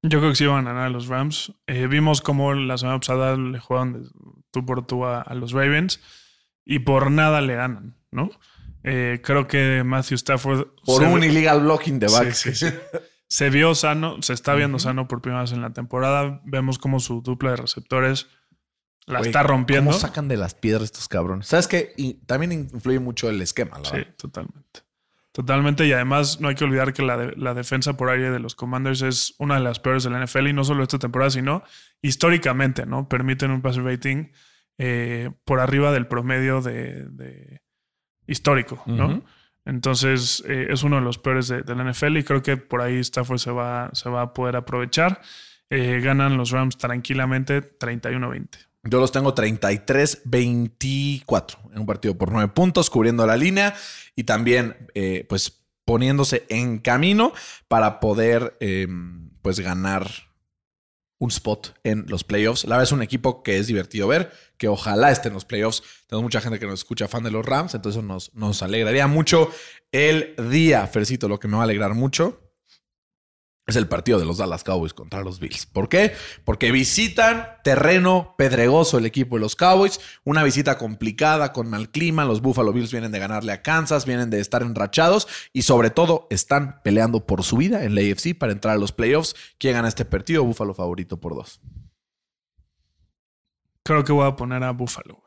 Yo 0.03 0.19
creo 0.19 0.31
que 0.31 0.37
sí 0.37 0.47
van 0.47 0.67
a 0.67 0.73
ganar 0.73 0.87
a 0.87 0.91
los 0.91 1.09
Rams. 1.09 1.53
Eh, 1.67 1.87
vimos 1.87 2.21
cómo 2.21 2.55
la 2.55 2.79
semana 2.79 2.99
pasada 2.99 3.37
le 3.37 3.59
jugaron 3.59 4.11
tú 4.51 4.65
por 4.65 4.87
tú 4.87 5.05
a 5.05 5.35
los 5.35 5.53
Ravens 5.53 6.01
y 6.65 6.81
por 6.81 7.11
nada 7.11 7.41
le 7.41 7.55
ganan, 7.55 7.97
¿no? 8.11 8.31
Eh, 8.85 9.21
creo 9.23 9.47
que 9.47 9.83
Matthew 9.85 10.17
Stafford. 10.17 10.69
Por 10.85 11.03
un 11.03 11.23
illegal 11.23 11.61
blocking 11.61 11.99
de 11.99 12.09
back. 12.09 12.35
se 13.33 13.49
vio 13.49 13.75
sano, 13.75 14.21
se 14.21 14.35
está 14.35 14.55
viendo 14.55 14.79
sano 14.79 15.09
por 15.09 15.23
primera 15.23 15.41
vez 15.41 15.53
en 15.53 15.63
la 15.63 15.73
temporada. 15.73 16.43
Vemos 16.45 16.79
como 16.79 17.01
su 17.01 17.23
dupla 17.23 17.53
de 17.53 17.57
receptores 17.57 18.27
la 19.07 19.21
está 19.21 19.43
rompiendo. 19.43 19.91
¿Cómo 19.91 19.99
sacan 19.99 20.29
de 20.29 20.37
las 20.37 20.55
piedras 20.55 20.83
estos 20.83 21.09
cabrones? 21.09 21.47
¿Sabes 21.47 21.67
qué? 21.67 21.95
Y 21.97 22.13
también 22.27 22.53
influye 22.53 22.99
mucho 22.99 23.31
el 23.31 23.41
esquema, 23.41 23.79
la 23.79 23.89
Sí, 23.89 24.07
totalmente. 24.19 24.81
Totalmente. 25.33 25.87
Y 25.87 25.95
además 25.95 26.43
no 26.43 26.49
hay 26.49 26.57
que 26.57 26.65
olvidar 26.65 26.93
que 26.93 27.01
la, 27.01 27.33
la, 27.35 27.55
defensa 27.55 27.97
por 27.97 28.11
aire 28.11 28.31
de 28.31 28.39
los 28.39 28.55
Commanders 28.55 29.01
es 29.01 29.35
una 29.39 29.55
de 29.55 29.63
las 29.63 29.81
peores 29.81 30.05
de 30.05 30.11
la 30.11 30.23
NFL 30.23 30.49
y 30.49 30.53
no 30.53 30.63
solo 30.65 30.83
esta 30.83 30.99
temporada, 30.99 31.31
sino 31.31 31.65
históricamente, 32.03 32.85
¿no? 32.85 33.09
Permiten 33.09 33.51
un 33.51 33.63
passer 33.63 33.83
rating 33.83 34.27
eh, 34.77 35.31
por 35.47 35.61
arriba 35.61 35.91
del 35.91 36.07
promedio 36.07 36.61
de, 36.61 37.63
histórico, 38.27 38.83
¿no? 38.85 39.23
Entonces 39.65 40.43
eh, 40.47 40.67
es 40.71 40.83
uno 40.83 40.97
de 40.97 41.03
los 41.03 41.19
peores 41.19 41.49
de, 41.49 41.63
la 41.65 41.91
NFL 41.91 42.19
y 42.19 42.25
creo 42.25 42.43
que 42.43 42.57
por 42.57 42.83
ahí 42.83 42.99
Stafford 42.99 43.39
se 43.39 43.51
va, 43.51 43.91
se 43.93 44.09
va 44.09 44.23
a 44.23 44.35
poder 44.35 44.57
aprovechar. 44.57 45.21
Eh, 45.71 46.01
ganan 46.03 46.37
los 46.37 46.51
Rams 46.51 46.77
tranquilamente 46.77 47.79
31-20. 47.79 48.49
Yo 48.85 48.99
los 48.99 49.13
tengo 49.13 49.33
33-24 49.35 51.57
en 51.73 51.79
un 51.79 51.87
partido 51.87 52.19
por 52.19 52.33
nueve 52.33 52.53
puntos, 52.53 52.91
cubriendo 52.91 53.25
la 53.27 53.37
línea 53.37 53.75
y 54.17 54.25
también 54.25 54.77
pues 55.29 55.63
poniéndose 55.85 56.47
en 56.49 56.79
camino 56.79 57.33
para 57.69 58.01
poder 58.01 58.59
pues 59.41 59.61
ganar 59.61 60.11
un 61.23 61.31
spot 61.31 61.79
en 61.85 62.05
los 62.09 62.25
playoffs. 62.25 62.65
La 62.65 62.71
verdad 62.71 62.89
es 62.89 62.93
un 62.93 63.01
equipo 63.01 63.45
que 63.45 63.57
es 63.57 63.69
divertido 63.69 64.09
ver, 64.09 64.33
que 64.59 64.67
ojalá 64.67 65.13
esté 65.13 65.29
en 65.29 65.35
los 65.35 65.45
playoffs. 65.45 65.83
Tenemos 66.09 66.25
mucha 66.25 66.41
gente 66.41 66.59
que 66.59 66.67
nos 66.67 66.81
escucha 66.81 67.07
fan 67.07 67.23
de 67.23 67.31
los 67.31 67.47
Rams, 67.47 67.77
entonces 67.77 68.03
nos, 68.03 68.35
nos 68.35 68.61
alegraría 68.63 69.07
mucho 69.07 69.49
el 69.93 70.35
día, 70.51 70.85
Fercito, 70.89 71.29
lo 71.29 71.39
que 71.39 71.47
me 71.47 71.55
va 71.55 71.61
a 71.61 71.65
alegrar 71.65 71.95
mucho 71.95 72.42
es 73.67 73.77
el 73.77 73.87
partido 73.87 74.19
de 74.19 74.25
los 74.25 74.39
Dallas 74.39 74.65
Cowboys 74.65 74.93
contra 74.93 75.23
los 75.23 75.39
Bills. 75.39 75.67
¿Por 75.67 75.89
qué? 75.89 76.13
Porque 76.45 76.73
visitan 76.73 77.47
terreno 77.63 78.35
pedregoso 78.37 78.99
el 78.99 79.07
equipo 79.07 79.37
de 79.37 79.41
los 79.41 79.55
Cowboys, 79.55 80.01
una 80.25 80.43
visita 80.43 80.79
complicada 80.79 81.53
con 81.53 81.71
mal 81.71 81.91
clima, 81.91 82.25
los 82.25 82.43
Buffalo 82.43 82.73
Bills 82.73 82.91
vienen 82.91 83.13
de 83.13 83.21
ganarle 83.21 83.53
a 83.53 83.63
Kansas, 83.63 84.05
vienen 84.05 84.31
de 84.31 84.41
estar 84.41 84.63
enrachados 84.63 85.29
y 85.53 85.63
sobre 85.63 85.91
todo 85.91 86.27
están 86.31 86.81
peleando 86.83 87.25
por 87.27 87.45
su 87.45 87.57
vida 87.57 87.85
en 87.85 87.95
la 87.95 88.01
AFC 88.01 88.37
para 88.37 88.53
entrar 88.53 88.75
a 88.75 88.79
los 88.79 88.93
playoffs. 88.93 89.37
¿Quién 89.59 89.75
gana 89.75 89.89
este 89.89 90.05
partido? 90.05 90.45
Buffalo 90.45 90.75
favorito 90.75 91.21
por 91.21 91.35
dos. 91.35 91.61
Creo 93.85 94.05
que 94.05 94.13
voy 94.13 94.27
a 94.27 94.37
poner 94.37 94.63
a 94.65 94.73
Buffalo. 94.73 95.23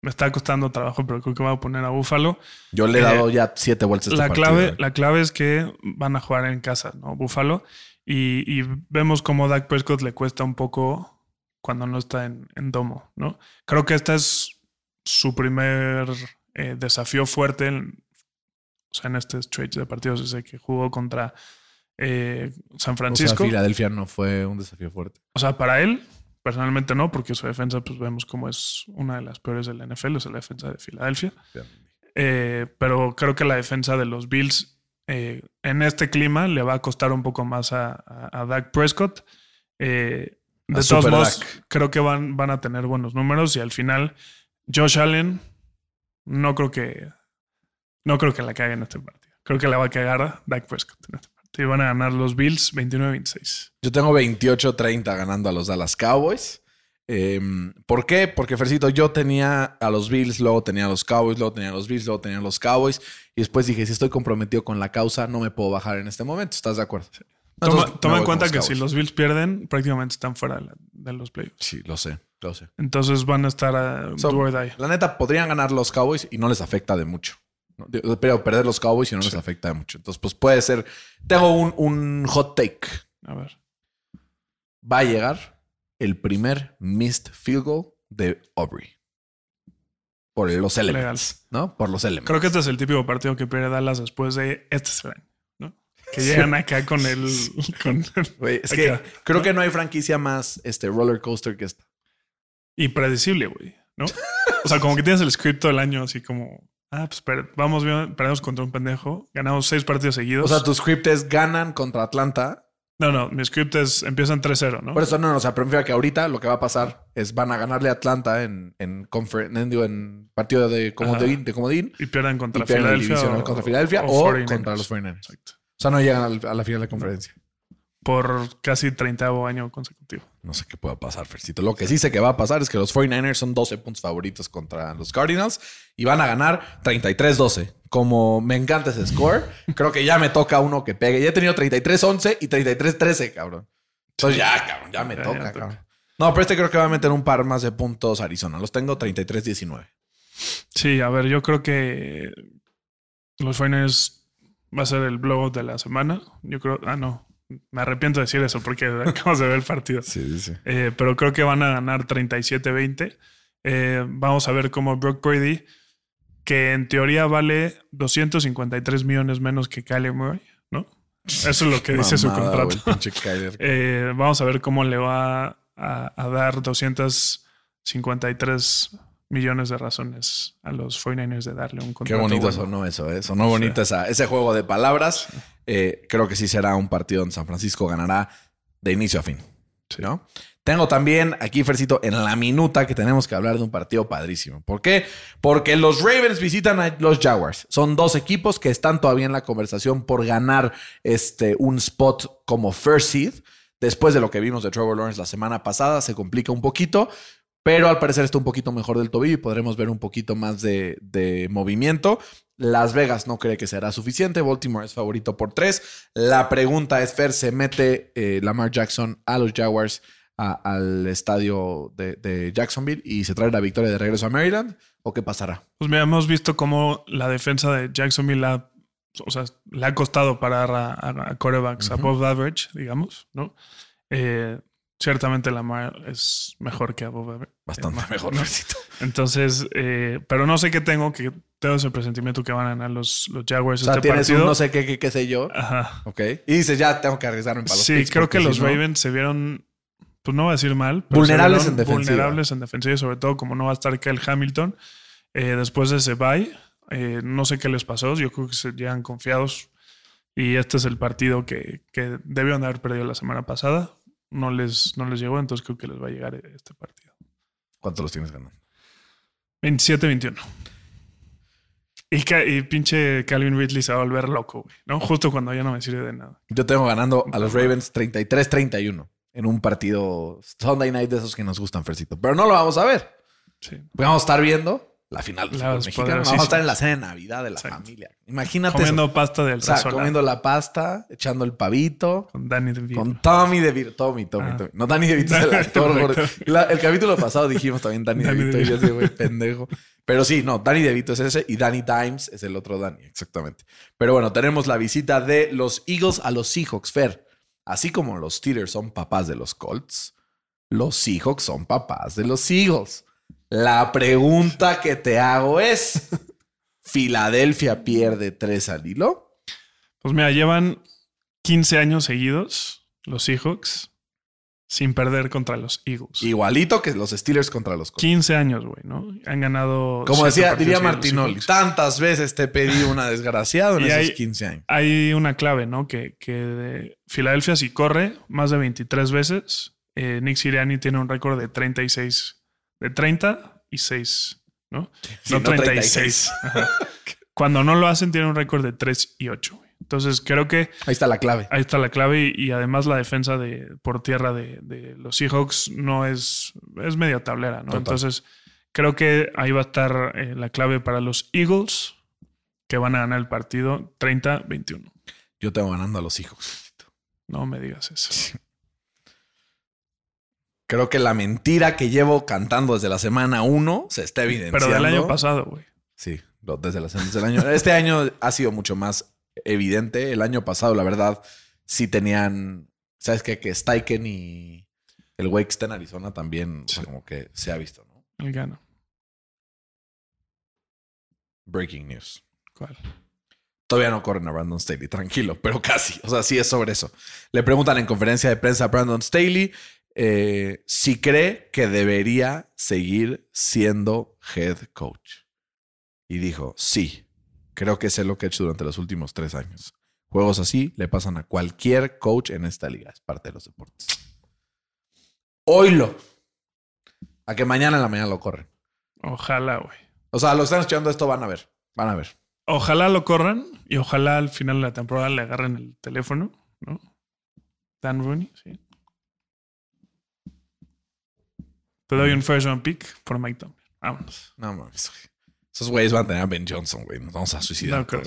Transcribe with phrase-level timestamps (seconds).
[0.00, 2.38] Me está costando trabajo, pero creo que voy a poner a Buffalo.
[2.70, 4.12] Yo le he dado eh, ya siete vueltas.
[4.12, 7.16] Este la, clave, la clave es que van a jugar en casa, ¿no?
[7.16, 7.64] Buffalo.
[8.10, 11.26] Y, vemos cómo Dak Prescott le cuesta un poco
[11.60, 13.38] cuando no está en, domo, ¿no?
[13.66, 14.60] Creo que este es
[15.04, 16.08] su primer
[16.54, 18.02] eh, desafío fuerte en,
[18.90, 21.34] o sea, en este stretch de partidos desde que jugó contra
[21.98, 23.42] eh, San Francisco.
[23.42, 25.20] O Filadelfia no fue un desafío fuerte.
[25.34, 26.02] O sea, para él
[26.48, 29.84] Personalmente no, porque su defensa, pues vemos como es una de las peores de la
[29.84, 31.30] NFL, es la defensa de Filadelfia.
[32.14, 36.72] Eh, pero creo que la defensa de los Bills eh, en este clima le va
[36.72, 39.26] a costar un poco más a, a, Dak Prescott.
[39.78, 44.14] Eh, de todos modos, creo que van, van a tener buenos números y al final
[44.74, 45.40] Josh Allen
[46.24, 47.10] no creo que
[48.06, 49.36] no creo que la caiga en este partido.
[49.42, 51.28] Creo que la va a cagar Dak Prescott en este
[51.62, 53.72] y van a ganar los Bills 29-26.
[53.82, 56.62] Yo tengo 28-30 ganando a los Dallas Cowboys.
[57.08, 58.28] Em, ¿Por qué?
[58.28, 61.72] Porque, Fercito, yo tenía a los Bills, luego tenía a los Cowboys, luego tenía a
[61.72, 63.00] los Bills, luego tenía a los Cowboys.
[63.34, 66.22] Y después dije, si estoy comprometido con la causa, no me puedo bajar en este
[66.22, 66.54] momento.
[66.54, 67.08] ¿Estás de acuerdo?
[67.58, 70.60] toma, en cuenta que si los Bills pierden, prácticamente están fuera
[70.92, 71.56] de, los playoffs.
[71.58, 72.68] Sí, lo sé, lo sé.
[72.76, 74.12] Entonces van a estar a
[74.78, 77.34] La neta, podrían ganar los Cowboys y no les afecta de mucho.
[78.20, 79.98] Pero perder los Cowboys y no les afecta mucho.
[79.98, 80.84] Entonces, pues puede ser.
[81.26, 82.80] Tengo un, hot take.
[83.24, 83.58] A ver.
[84.90, 85.62] Va a llegar
[85.98, 88.96] el primer missed field goal de Aubrey.
[90.34, 91.46] Por los Elements.
[91.50, 91.76] ¿No?
[91.76, 92.26] Por los Elements.
[92.26, 94.90] Creo que este es el típico partido que pierde Dallas después de este
[95.58, 95.76] ¿no?
[96.12, 97.24] Que llegan acá con el.
[97.24, 101.84] es que creo que no hay franquicia más este roller coaster que esta.
[102.76, 103.76] Y predecible, güey.
[103.96, 104.06] ¿No?
[104.64, 107.22] o sea, como que tienes el script todo el año así como Ah, pues
[107.56, 109.28] vamos bien, perdemos contra un pendejo.
[109.34, 110.50] Ganamos seis partidos seguidos.
[110.50, 112.64] O sea, tu script es ganan contra Atlanta.
[113.00, 114.92] No, no, mi script es empiezan 3-0, ¿no?
[114.92, 117.32] Por eso no, no, o sea, prefiero que ahorita lo que va a pasar es
[117.32, 121.92] van a ganarle a Atlanta en, en, en, partido de comodín, de comodín.
[121.98, 123.20] Y pierden contra Filadelfia.
[123.20, 125.52] O, contra Filadelfia o, contra los 49 Exacto.
[125.52, 127.34] O sea, no llegan a la final de conferencia
[128.02, 130.22] por casi 30 año consecutivo.
[130.42, 131.62] No sé qué pueda pasar, Fercito.
[131.62, 134.00] Lo que sí sé que va a pasar es que los 49ers son 12 puntos
[134.00, 135.60] favoritos contra los Cardinals
[135.96, 137.74] y van a ganar 33-12.
[137.90, 139.44] Como me encanta ese score,
[139.74, 141.20] creo que ya me toca uno que pegue.
[141.22, 143.68] Ya he tenido 33-11 y 33-13, cabrón.
[144.10, 145.60] Entonces ya, cabrón, ya me Ya, toca, ya toca.
[145.60, 145.78] cabrón.
[146.18, 148.58] No, pero este creo que va a meter un par más de puntos Arizona.
[148.58, 149.86] Los tengo 33-19.
[150.74, 152.30] Sí, a ver, yo creo que
[153.38, 154.26] los Finals
[154.76, 156.20] va a ser el blowout de la semana.
[156.42, 157.27] Yo creo, ah, no,
[157.70, 160.02] me arrepiento de decir eso porque acabamos de ver el partido.
[160.02, 160.52] Sí, sí, sí.
[160.64, 163.16] Eh, pero creo que van a ganar 37-20.
[163.64, 165.64] Eh, vamos a ver cómo Brock Brady,
[166.44, 170.86] que en teoría vale 253 millones menos que Kyler Murray, ¿no?
[171.24, 172.78] Eso es lo que dice su contrato.
[173.58, 178.98] Eh, vamos a ver cómo le va a, a dar 253
[179.30, 182.22] millones de razones a los 49ers de darle un Qué contrato.
[182.22, 182.56] bonito bueno.
[182.56, 183.22] sonó eso, ¿eh?
[183.22, 185.26] Sonó bonito esa- ese juego de palabras.
[185.66, 188.30] Eh, creo que sí será un partido donde San Francisco ganará
[188.80, 189.36] de inicio a fin.
[189.90, 190.02] Sí.
[190.02, 190.26] ¿no?
[190.64, 194.60] Tengo también aquí, Fercito, en la minuta que tenemos que hablar de un partido padrísimo.
[194.62, 195.06] ¿Por qué?
[195.40, 197.66] Porque los Ravens visitan a los Jaguars.
[197.70, 200.72] Son dos equipos que están todavía en la conversación por ganar
[201.02, 203.34] este, un spot como first seed.
[203.80, 207.08] Después de lo que vimos de Trevor Lawrence la semana pasada, se complica un poquito,
[207.76, 210.62] pero al parecer está un poquito mejor del tobillo y podremos ver un poquito más
[210.62, 212.18] de, de movimiento.
[212.56, 214.40] Las Vegas no cree que será suficiente.
[214.40, 216.08] Baltimore es favorito por tres.
[216.14, 220.02] La pregunta es, Fer, ¿se mete eh, Lamar Jackson a los Jaguars
[220.36, 224.76] a- al estadio de, de Jacksonville y se trae la victoria de regreso a Maryland?
[225.02, 225.64] ¿O qué pasará?
[225.78, 228.70] Pues mira, hemos visto cómo la defensa de Jacksonville ha,
[229.26, 231.92] o sea, le ha costado parar a, a, Ujú.
[231.94, 233.54] above average, digamos, ¿no?
[234.10, 234.58] Eh,
[235.00, 237.50] ciertamente Lamar es mejor que average.
[237.64, 238.42] Bastante Eh, mejor, ¿no?
[239.00, 242.90] Entonces, eh, pero no sé qué tengo, que tengo ese presentimiento que van a ganar
[242.90, 244.40] los, los Jaguars O sea, este tienes partido.
[244.42, 245.48] un no sé qué, qué, qué sé yo.
[245.54, 246.02] Ajá.
[246.04, 246.20] Ok.
[246.46, 248.98] Y dices, ya tengo que arriesgarme para los Sí, picks, creo que los no- Ravens
[248.98, 249.64] se vieron,
[250.22, 251.96] pues no voy a decir mal, pero Vulnerables en defensiva.
[252.16, 254.76] Vulnerables en defensiva, y sobre todo como no va a estar Kyle Hamilton
[255.34, 256.50] eh, después de ese bye.
[256.90, 259.70] eh, no sé qué les pasó, yo creo que se llegan confiados.
[260.34, 263.90] Y este es el partido que, que debieron de haber perdido la semana pasada.
[264.30, 267.12] No les, no les llegó, entonces creo que les va a llegar este partido.
[267.80, 268.58] ¿Cuánto los tienes ganando?
[269.62, 270.36] 27-21.
[272.10, 274.74] Y, y pinche Calvin Ridley se va a volver loco, güey.
[274.86, 275.00] ¿no?
[275.00, 276.40] Justo cuando ya no me sirve de nada.
[276.48, 281.44] Yo tengo ganando a los Ravens 33-31 en un partido Sunday night de esos que
[281.44, 282.18] nos gustan, Fercito.
[282.18, 283.10] Pero no lo vamos a ver.
[283.60, 283.76] Sí.
[283.92, 286.22] Vamos a estar viendo la final del fútbol mexicano.
[286.24, 287.78] Vamos a estar en la cena de Navidad de la Exacto.
[287.78, 288.10] familia.
[288.26, 289.14] Imagínate Comiendo eso.
[289.14, 292.28] pasta del O sea, comiendo la pasta, echando el pavito.
[292.30, 293.00] con Danny DeVito.
[293.00, 293.92] Con Tommy DeVito.
[293.94, 294.56] Tommy, Tommy, Ah.
[294.58, 294.70] Tommy.
[294.74, 296.14] No, Danny DeVito es el actor.
[296.46, 296.52] El.
[296.52, 298.58] La- capítulo pasado dijimos también Danny, Danny DeVito.
[298.76, 299.66] Y yo güey pendejo.
[300.04, 303.64] Pero sí, no, Danny DeVito es ese y Danny Dimes es el otro Danny, exactamente.
[303.96, 307.26] Pero bueno, tenemos la visita de los Eagles a los Seahawks, Fer.
[307.64, 310.14] Así como los Steelers son papás de los Colts,
[310.70, 313.04] los Seahawks son papás de los Eagles.
[313.50, 316.08] La pregunta que te hago es:
[316.82, 319.40] ¿Filadelfia pierde tres al hilo?
[320.00, 320.82] Pues mira, llevan
[321.42, 323.90] 15 años seguidos los Seahawks
[324.70, 326.22] sin perder contra los Eagles.
[326.22, 328.02] Igualito que los Steelers contra los Colts.
[328.02, 329.06] 15 años, güey, ¿no?
[329.24, 330.04] Han ganado.
[330.06, 334.46] Como decía, diría Martinoli, tantas veces te pedí una desgraciado en Y esos hay- 15
[334.46, 334.64] años.
[334.68, 335.88] Hay una clave, ¿no?
[335.88, 341.08] Que, que de Filadelfia, si corre más de 23 veces, eh, Nick Sirianni tiene un
[341.08, 342.37] récord de 36,
[342.80, 344.90] de 30 y 6, ¿no?
[345.22, 346.30] Sí, no no 36.
[346.42, 346.68] Ajá.
[347.34, 349.56] Cuando no lo hacen, tiene un récord de 3 y 8.
[349.56, 349.70] güey.
[349.80, 351.46] Entonces, creo que Ahí está la clave.
[351.50, 355.16] Ahí está la clave y, y además la defensa de por tierra de, de los
[355.16, 356.52] Seahawks no es,
[356.84, 357.66] es media tablera, ¿no?
[357.66, 357.78] Total.
[357.78, 358.24] Entonces
[358.72, 361.94] creo que ahí va a estar eh, la clave para los Eagles
[362.66, 364.92] que van a ganar el partido 30-21.
[365.40, 366.74] Yo tengo ganando a los hijos.
[367.28, 368.38] No me digas eso.
[370.68, 374.58] Creo que la mentira que llevo cantando desde la semana 1 se está evidenciando.
[374.66, 375.64] Pero del año pasado, güey.
[375.96, 377.50] Sí, desde, la, desde el año.
[377.50, 379.14] Este año ha sido mucho más
[379.44, 380.12] evidente.
[380.12, 381.22] El año pasado, la verdad,
[381.64, 382.68] sí tenían.
[382.98, 383.40] ¿Sabes qué?
[383.40, 384.66] Que Steichen y
[385.16, 386.84] el güey que está en Arizona también, o sea, Sí.
[386.86, 388.04] como que se ha visto, ¿no?
[388.24, 388.60] El gano.
[391.46, 392.22] Breaking news.
[392.54, 392.76] ¿Cuál?
[393.66, 396.00] Todavía no corren a Brandon Staley, tranquilo, pero casi.
[396.04, 396.90] O sea, sí es sobre eso.
[397.32, 399.52] Le preguntan en conferencia de prensa a Brandon Staley
[400.00, 405.24] eh, si cree que debería seguir siendo head coach.
[406.08, 407.08] Y dijo, sí,
[407.54, 409.74] creo que sé lo que he hecho durante los últimos tres años.
[410.08, 412.92] Juegos así le pasan a cualquier coach en esta liga.
[412.92, 413.88] Es parte de los deportes.
[415.44, 415.96] Oilo.
[417.26, 418.48] A que mañana en la mañana lo corren.
[419.02, 419.78] Ojalá, güey.
[420.10, 421.50] O sea, los que están escuchando esto van a ver.
[421.74, 422.16] Van a ver.
[422.46, 426.30] Ojalá lo corran y ojalá al final de la temporada le agarren el teléfono,
[426.60, 426.78] ¿no?
[427.82, 428.60] Dan Rooney, sí.
[431.88, 433.56] Te doy un first round pick por Mike Tomlin.
[433.80, 434.32] Vámonos.
[434.36, 434.88] No mames.
[434.90, 435.08] güey.
[435.54, 437.00] Esos güeyes van a tener a Ben Johnson, güey.
[437.00, 437.80] Nos vamos a suicidar.
[437.80, 438.02] No creo.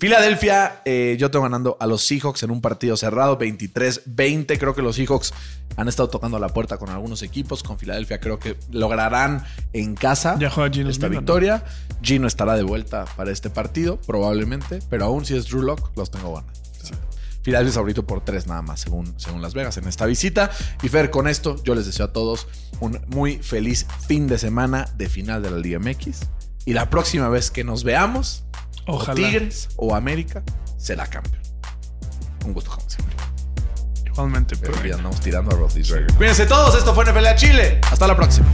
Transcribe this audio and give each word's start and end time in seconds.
Filadelfia, 0.00 0.80
eh, 0.84 1.16
yo 1.20 1.30
tengo 1.30 1.44
ganando 1.44 1.76
a 1.78 1.86
los 1.86 2.02
Seahawks 2.04 2.42
en 2.42 2.50
un 2.50 2.60
partido 2.60 2.96
cerrado, 2.96 3.38
23-20. 3.38 4.58
Creo 4.58 4.74
que 4.74 4.82
los 4.82 4.96
Seahawks 4.96 5.32
han 5.76 5.86
estado 5.86 6.08
tocando 6.10 6.40
la 6.40 6.48
puerta 6.48 6.78
con 6.78 6.88
algunos 6.88 7.22
equipos. 7.22 7.62
Con 7.62 7.78
Filadelfia 7.78 8.18
creo 8.18 8.40
que 8.40 8.56
lograrán 8.72 9.44
en 9.72 9.94
casa 9.94 10.36
Ya 10.40 10.50
juega 10.50 10.72
Gino 10.72 10.90
esta 10.90 11.06
Smith, 11.06 11.14
¿no? 11.14 11.20
victoria. 11.20 11.64
Gino 12.02 12.26
estará 12.26 12.56
de 12.56 12.64
vuelta 12.64 13.04
para 13.16 13.30
este 13.30 13.50
partido, 13.50 14.00
probablemente. 14.00 14.80
Pero 14.90 15.04
aún 15.04 15.24
si 15.24 15.36
es 15.36 15.46
Drew 15.46 15.62
Lock, 15.62 15.96
los 15.96 16.10
tengo 16.10 16.34
ganando. 16.34 16.65
Filadelfia 17.46 17.68
es 17.68 17.74
favorito 17.76 18.04
por 18.04 18.24
tres 18.24 18.48
nada 18.48 18.60
más, 18.60 18.80
según, 18.80 19.14
según 19.20 19.40
Las 19.40 19.54
Vegas, 19.54 19.76
en 19.76 19.86
esta 19.86 20.04
visita. 20.04 20.50
Y 20.82 20.88
Fer, 20.88 21.10
con 21.12 21.28
esto 21.28 21.62
yo 21.62 21.76
les 21.76 21.86
deseo 21.86 22.06
a 22.06 22.12
todos 22.12 22.48
un 22.80 23.00
muy 23.06 23.36
feliz 23.38 23.86
fin 24.08 24.26
de 24.26 24.36
semana 24.36 24.88
de 24.96 25.08
final 25.08 25.44
de 25.44 25.52
la 25.52 25.58
Liga 25.58 25.78
MX. 25.78 26.22
Y 26.64 26.72
la 26.72 26.90
próxima 26.90 27.28
vez 27.28 27.52
que 27.52 27.62
nos 27.62 27.84
veamos, 27.84 28.42
Ojalá. 28.88 29.12
o 29.12 29.14
Tigres 29.14 29.68
o 29.76 29.94
América, 29.94 30.42
será 30.76 31.06
campeón. 31.06 31.40
Un 32.44 32.52
gusto 32.52 32.72
como 32.72 32.90
siempre. 32.90 33.14
Igualmente, 34.04 34.56
Pero 34.56 34.84
ya 34.84 34.96
andamos 34.96 35.20
tirando 35.20 35.54
a 35.54 35.56
Roethlisberger. 35.56 36.16
Cuídense 36.16 36.46
todos, 36.46 36.76
esto 36.76 36.96
fue 36.96 37.04
NFL 37.04 37.26
a 37.26 37.36
Chile. 37.36 37.80
Hasta 37.88 38.08
la 38.08 38.16
próxima. 38.16 38.48